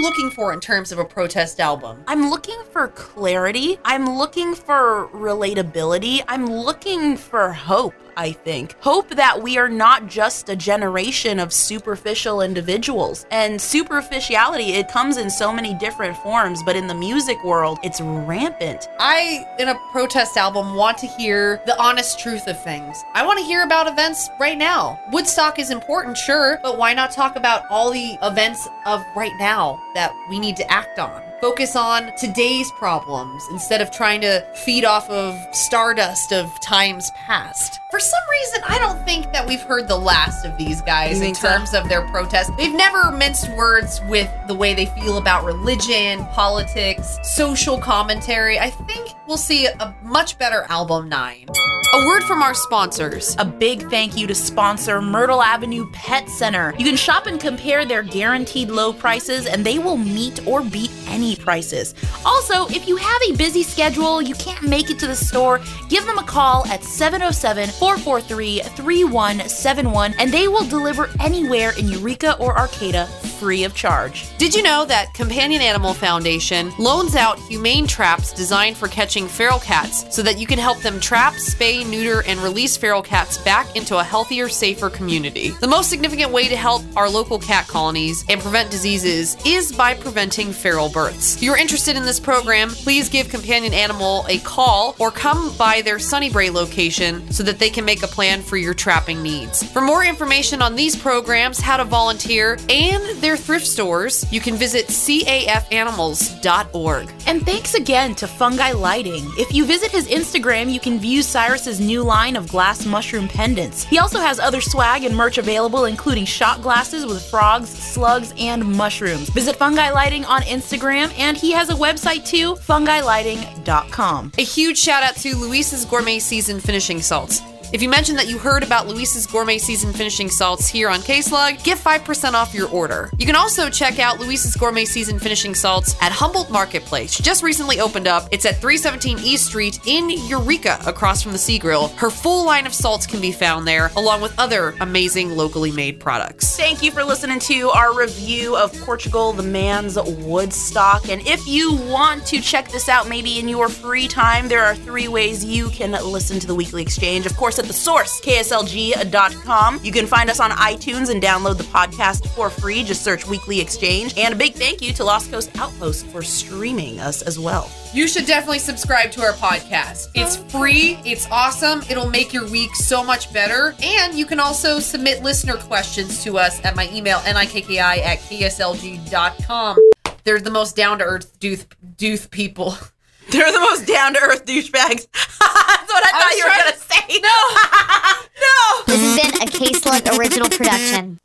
Looking 0.05 0.31
for 0.33 0.53
in 0.53 0.61
terms 0.61 0.93
of 0.93 0.99
a 0.99 1.05
protest 1.07 1.61
album? 1.61 2.05
I'm 2.07 2.29
looking 2.29 2.63
for 2.71 2.89
clarity. 2.89 3.79
I'm 3.87 4.19
looking 4.19 4.55
for 4.55 5.09
relatability. 5.15 6.23
I'm 6.29 6.45
looking 6.45 7.17
for 7.17 7.55
hope. 7.55 7.95
I 8.17 8.33
think. 8.33 8.77
Hope 8.81 9.11
that 9.11 9.43
we 9.43 9.59
are 9.59 9.69
not 9.69 10.07
just 10.07 10.49
a 10.49 10.57
generation 10.57 11.39
of 11.39 11.53
superficial 11.53 12.41
individuals. 12.41 13.27
And 13.31 13.61
superficiality, 13.61 14.73
it 14.73 14.89
comes 14.89 15.17
in 15.17 15.31
so 15.31 15.53
many 15.53 15.75
different 15.75 16.17
forms, 16.19 16.63
but 16.63 16.77
in 16.77 16.87
the 16.87 16.95
music 16.95 17.43
world, 17.45 17.79
it's 17.83 18.01
rampant. 18.01 18.89
I, 18.99 19.47
in 19.59 19.69
a 19.69 19.79
protest 19.93 20.37
album, 20.37 20.75
want 20.75 20.99
to 20.99 21.07
hear 21.07 21.61
the 21.67 21.81
honest 21.81 22.19
truth 22.19 22.47
of 22.47 22.63
things. 22.63 23.03
I 23.15 23.25
want 23.27 23.39
to 23.39 23.45
hear 23.45 23.63
about 23.63 23.87
events 23.87 24.29
right 24.41 24.59
now. 24.59 25.01
Woodstock 25.13 25.59
is 25.59 25.71
important, 25.71 26.17
sure, 26.17 26.59
but 26.63 26.79
why 26.79 26.95
not 26.95 27.11
talk 27.11 27.37
about 27.37 27.65
all 27.71 27.91
the 27.91 28.17
events 28.23 28.69
of 28.87 29.03
right 29.17 29.37
now 29.39 29.81
that 29.95 30.13
we 30.29 30.39
need 30.39 30.57
to 30.57 30.71
act 30.71 30.99
on? 30.99 31.23
Focus 31.41 31.77
on 31.77 32.15
today's 32.17 32.71
problems 32.73 33.47
instead 33.51 33.81
of 33.81 33.91
trying 33.91 34.21
to 34.21 34.41
feed 34.55 34.85
off 34.85 35.11
of 35.11 35.37
stardust 35.55 36.33
of 36.33 36.49
times 36.61 37.11
past. 37.27 37.81
For 37.91 38.01
some 38.01 38.23
reason, 38.31 38.63
I 38.67 38.79
don't 38.79 39.05
think 39.05 39.31
that 39.33 39.47
we've 39.47 39.61
heard 39.61 39.89
the 39.89 39.99
last 39.99 40.45
of 40.45 40.57
these 40.57 40.81
guys 40.81 41.21
in 41.21 41.35
so? 41.35 41.49
terms 41.49 41.75
of 41.75 41.89
their 41.89 42.07
protests. 42.09 42.51
They've 42.57 42.75
never 42.75 43.11
minced 43.11 43.51
words 43.57 44.01
with 44.09 44.31
the 44.47 44.55
way 44.55 44.75
they 44.75 44.87
feel 44.87 45.19
about 45.19 45.45
religion, 45.45 46.25
politics, 46.27 47.19
social 47.23 47.79
commentary. 47.79 48.59
I 48.59 48.71
think 48.71 49.11
we'll 49.27 49.37
see 49.37 49.67
a 49.67 49.95
much 50.03 50.39
better 50.39 50.65
album 50.69 51.09
nine. 51.09 51.49
A 51.95 52.07
word 52.07 52.25
from 52.25 52.43
our 52.43 52.55
sponsors. 52.55 53.37
A 53.39 53.45
big 53.45 53.89
thank 53.89 54.17
you 54.17 54.27
to 54.27 54.35
sponsor 54.35 55.01
Myrtle 55.01 55.41
Avenue 55.41 55.89
Pet 55.93 56.29
Center. 56.29 56.75
You 56.77 56.85
can 56.85 56.97
shop 56.97 57.27
and 57.27 57.39
compare 57.39 57.85
their 57.85 58.03
guaranteed 58.03 58.69
low 58.69 58.93
prices, 58.93 59.47
and 59.47 59.65
they 59.65 59.79
will 59.79 59.97
meet 59.97 60.45
or 60.45 60.61
beat 60.61 60.91
any 61.07 61.37
prices. 61.37 61.95
Also, 62.25 62.67
if 62.67 62.89
you 62.89 62.97
have 62.97 63.23
a 63.29 63.37
busy 63.37 63.63
schedule, 63.63 64.21
you 64.21 64.35
can't 64.35 64.65
make 64.65 64.91
it 64.91 64.99
to 64.99 65.07
the 65.07 65.15
store, 65.15 65.61
give 65.89 66.05
them 66.05 66.19
a 66.19 66.25
call 66.25 66.67
at 66.67 66.83
707 66.83 67.69
443 67.69 68.59
3171, 68.75 70.15
and 70.19 70.33
they 70.33 70.49
will 70.49 70.65
deliver 70.65 71.09
anywhere 71.21 71.79
in 71.79 71.87
Eureka 71.87 72.37
or 72.41 72.59
Arcata 72.59 73.07
free 73.45 73.65
of 73.65 73.75
charge. 73.75 74.35
Did 74.39 74.55
you 74.55 74.63
know 74.63 74.87
that 74.87 75.13
Companion 75.13 75.61
Animal 75.61 75.93
Foundation 75.93 76.73
loans 76.79 77.15
out 77.15 77.39
humane 77.41 77.87
traps 77.87 78.33
designed 78.33 78.75
for 78.75 78.89
catching 78.89 79.29
feral 79.29 79.59
cats 79.59 80.07
so 80.17 80.23
that 80.23 80.39
you 80.39 80.47
can 80.47 80.59
help 80.59 80.81
them 80.81 80.99
trap, 80.99 81.35
spay, 81.35 81.87
neuter, 81.87 82.23
and 82.27 82.41
release 82.41 82.75
feral 82.75 83.03
cats 83.03 83.37
back 83.37 83.77
into 83.77 83.99
a 83.99 84.03
healthier, 84.03 84.49
safer 84.49 84.89
community? 84.89 85.51
The 85.61 85.69
most 85.69 85.91
significant 85.91 86.33
way 86.33 86.49
to 86.49 86.57
help 86.57 86.85
our 86.97 87.07
local 87.07 87.39
cat 87.39 87.69
colonies 87.69 88.25
and 88.31 88.41
prevent 88.41 88.71
diseases 88.71 89.37
is 89.45 89.71
by 89.73 89.93
preventing 89.93 90.51
feral 90.51 90.89
births. 90.89 91.37
If 91.37 91.43
you're 91.43 91.59
interested 91.59 91.97
in 91.97 92.07
this 92.07 92.19
program, 92.19 92.71
please 92.71 93.11
give 93.11 93.29
Companion 93.29 93.75
Animal 93.75 94.25
a 94.31 94.39
call 94.39 94.97
or 94.99 95.11
come 95.11 95.55
by 95.59 95.83
their 95.83 95.99
Sunny 95.99 96.31
Brae 96.31 96.49
location 96.49 97.31
so 97.31 97.43
that 97.43 97.59
they 97.59 97.69
can 97.69 97.85
make 97.85 98.03
a 98.03 98.07
plan 98.07 98.41
for 98.41 98.57
your 98.57 98.73
trapping 98.73 99.23
needs. 99.23 99.63
For 99.71 99.83
more 99.83 100.03
information 100.03 100.63
on 100.63 100.75
these 100.77 100.97
programs, 100.97 101.61
how 101.61 101.77
to 101.77 101.85
volunteer, 101.85 102.57
and 102.71 103.05
their 103.21 103.34
thrift 103.37 103.67
stores, 103.67 104.25
you 104.33 104.41
can 104.41 104.55
visit 104.55 104.87
cafanimals.org. 104.87 107.13
And 107.27 107.45
thanks 107.45 107.75
again 107.75 108.15
to 108.17 108.27
Fungi 108.27 108.73
Lighting. 108.73 109.25
If 109.39 109.53
you 109.53 109.65
visit 109.65 109.91
his 109.91 110.09
Instagram, 110.09 110.73
you 110.73 110.81
can 110.81 110.99
view 110.99 111.23
Cyrus's 111.23 111.81
new 111.81 112.03
line 112.03 112.37
of 112.37 112.49
glass 112.49 112.85
mushroom 112.85 113.29
pendants. 113.29 113.85
He 113.85 113.99
also 113.99 114.19
has 114.19 114.39
other 114.39 114.61
swag 114.61 115.05
and 115.05 115.17
merch 115.17 115.39
available, 115.39 115.87
including 115.87 116.25
shot 116.25 116.63
glasses 116.63 117.07
with 117.07 117.25
frogs, 117.25 117.69
slugs, 117.69 118.33
and 118.39 118.65
mushrooms. 118.65 119.29
Visit 119.31 119.57
Fungi 119.57 119.91
Lighting 119.91 120.25
on 120.25 120.43
Instagram, 120.43 121.13
and 121.19 121.37
he 121.37 121.53
has 121.53 121.71
a 121.71 121.75
website 121.75 122.27
too, 122.27 122.55
fungilighting.com. 122.55 124.33
A 124.39 124.43
huge 124.43 124.79
shout 124.79 125.03
out 125.03 125.17
to 125.17 125.37
Louise's 125.37 125.85
Gourmet 125.85 126.19
Season 126.19 126.61
Finishing 126.61 127.01
Salts. 127.01 127.41
If 127.75 127.83
you 127.83 127.89
mention 127.89 128.15
that 128.15 128.29
you 128.29 128.39
heard 128.39 128.63
about 128.63 128.87
Louise's 128.87 129.27
Gourmet 129.27 129.59
Season 129.59 129.93
Finishing 129.93 130.31
Salts 130.31 130.69
here 130.69 130.89
on 130.89 131.03
K 131.03 131.21
Slug, 131.21 131.61
get 131.65 131.77
5% 131.77 132.35
off 132.35 132.55
your 132.55 132.69
order. 132.69 133.11
You 133.19 133.27
can 133.27 133.35
also 133.35 133.69
check 133.69 133.99
out 133.99 134.21
Louise's 134.21 134.55
Gourmet 134.55 134.85
Season 134.85 135.19
Finishing 135.19 135.57
Salts 135.57 135.97
at 136.01 136.13
Humboldt 136.13 136.53
Marketplace. 136.53 137.19
Just 137.19 137.43
recently 137.43 137.81
opened 137.81 138.07
up. 138.07 138.29
It's 138.31 138.47
at 138.47 138.59
317 138.59 139.19
East 139.19 139.47
Street 139.47 139.81
in 139.89 140.09
Eureka, 140.09 140.79
across 140.87 141.21
from 141.21 141.33
the 141.33 141.39
Sea 141.39 141.59
Grill. 141.59 141.89
Her 141.97 142.11
full 142.11 142.47
line 142.47 142.65
of 142.65 142.73
salts 142.73 143.09
can 143.09 143.21
be 143.21 143.33
found 143.33 143.67
there, 143.67 143.91
along 143.97 144.21
with 144.21 144.39
other 144.39 144.77
amazing 144.79 145.31
locally 145.31 145.73
made 145.73 145.99
products. 145.99 146.57
Thank 146.57 146.81
you 146.81 146.93
for 146.93 147.03
listening 147.03 147.41
to 147.41 147.71
our 147.71 147.93
review 147.93 148.57
of 148.57 148.73
Portugal, 148.83 149.33
the 149.33 149.43
man's 149.43 149.99
Woodstock. 150.01 151.09
And 151.09 151.27
if 151.27 151.45
you 151.49 151.75
want 151.75 152.25
to 152.27 152.41
check 152.41 152.69
this 152.69 152.89
out, 152.89 153.09
maybe 153.09 153.41
in 153.41 153.49
your 153.49 153.69
free 153.69 154.07
time, 154.07 154.47
there 154.47 154.63
are 154.63 154.77
three 154.77 155.09
ways 155.09 155.45
you 155.45 155.71
can 155.71 155.91
listen 155.91 156.39
to 156.39 156.47
the 156.47 156.55
Weekly 156.55 156.81
Exchange. 156.81 157.27
Of 157.27 157.37
course, 157.37 157.59
the 157.65 157.73
source, 157.73 158.21
kslg.com. 158.21 159.81
You 159.83 159.93
can 159.93 160.07
find 160.07 160.31
us 160.31 160.41
on 160.41 160.51
iTunes 160.53 161.11
and 161.11 161.23
download 161.23 161.57
the 161.57 161.65
podcast 161.65 162.29
for 162.29 162.51
free. 162.51 162.85
Just 162.85 163.03
search 163.03 163.27
Weekly 163.27 163.61
Exchange. 163.61 164.15
And 164.17 164.35
a 164.35 164.37
big 164.37 164.55
thank 164.55 164.83
you 164.83 164.93
to 164.95 165.05
Lost 165.05 165.31
Coast 165.31 165.51
Outpost 165.59 166.07
for 166.07 166.23
streaming 166.23 167.01
us 167.01 167.23
as 167.23 167.39
well. 167.39 167.71
You 167.95 168.09
should 168.09 168.27
definitely 168.27 168.59
subscribe 168.59 169.13
to 169.13 169.23
our 169.23 169.35
podcast. 169.35 170.09
It's 170.15 170.37
free, 170.53 170.99
it's 171.05 171.29
awesome, 171.31 171.83
it'll 171.89 172.11
make 172.11 172.33
your 172.33 172.45
week 172.51 172.75
so 172.75 173.05
much 173.05 173.33
better. 173.33 173.77
And 173.81 174.15
you 174.15 174.27
can 174.27 174.41
also 174.41 174.81
submit 174.81 175.23
listener 175.23 175.57
questions 175.59 176.25
to 176.25 176.37
us 176.37 176.65
at 176.65 176.75
my 176.75 176.91
email, 176.93 177.21
nikki 177.25 177.79
at 177.79 178.19
kslg.com. 178.19 179.79
They're 180.25 180.41
the 180.41 180.51
most 180.51 180.75
down 180.75 180.99
to 180.99 181.05
earth 181.05 181.39
dooth, 181.39 181.67
dooth 181.97 182.31
people. 182.31 182.77
They're 183.31 183.53
the 183.53 183.61
most 183.61 183.87
down 183.87 184.15
to 184.15 184.21
earth 184.21 184.45
douchebags. 184.45 185.07
That's 185.13 185.93
what 185.93 186.05
I, 186.07 186.11
thought 186.13 186.35
you 186.37 186.45
were 186.45 186.51
going 186.51 186.73
to 186.73 186.79
say. 186.79 186.91
No. 187.25 187.31
no. 188.41 188.85
This 188.87 189.01
has 189.01 189.33
been 189.33 189.43
a 189.43 189.51
K 189.51 189.73
Slug 189.75 190.19
original 190.19 190.49
production. 190.49 191.21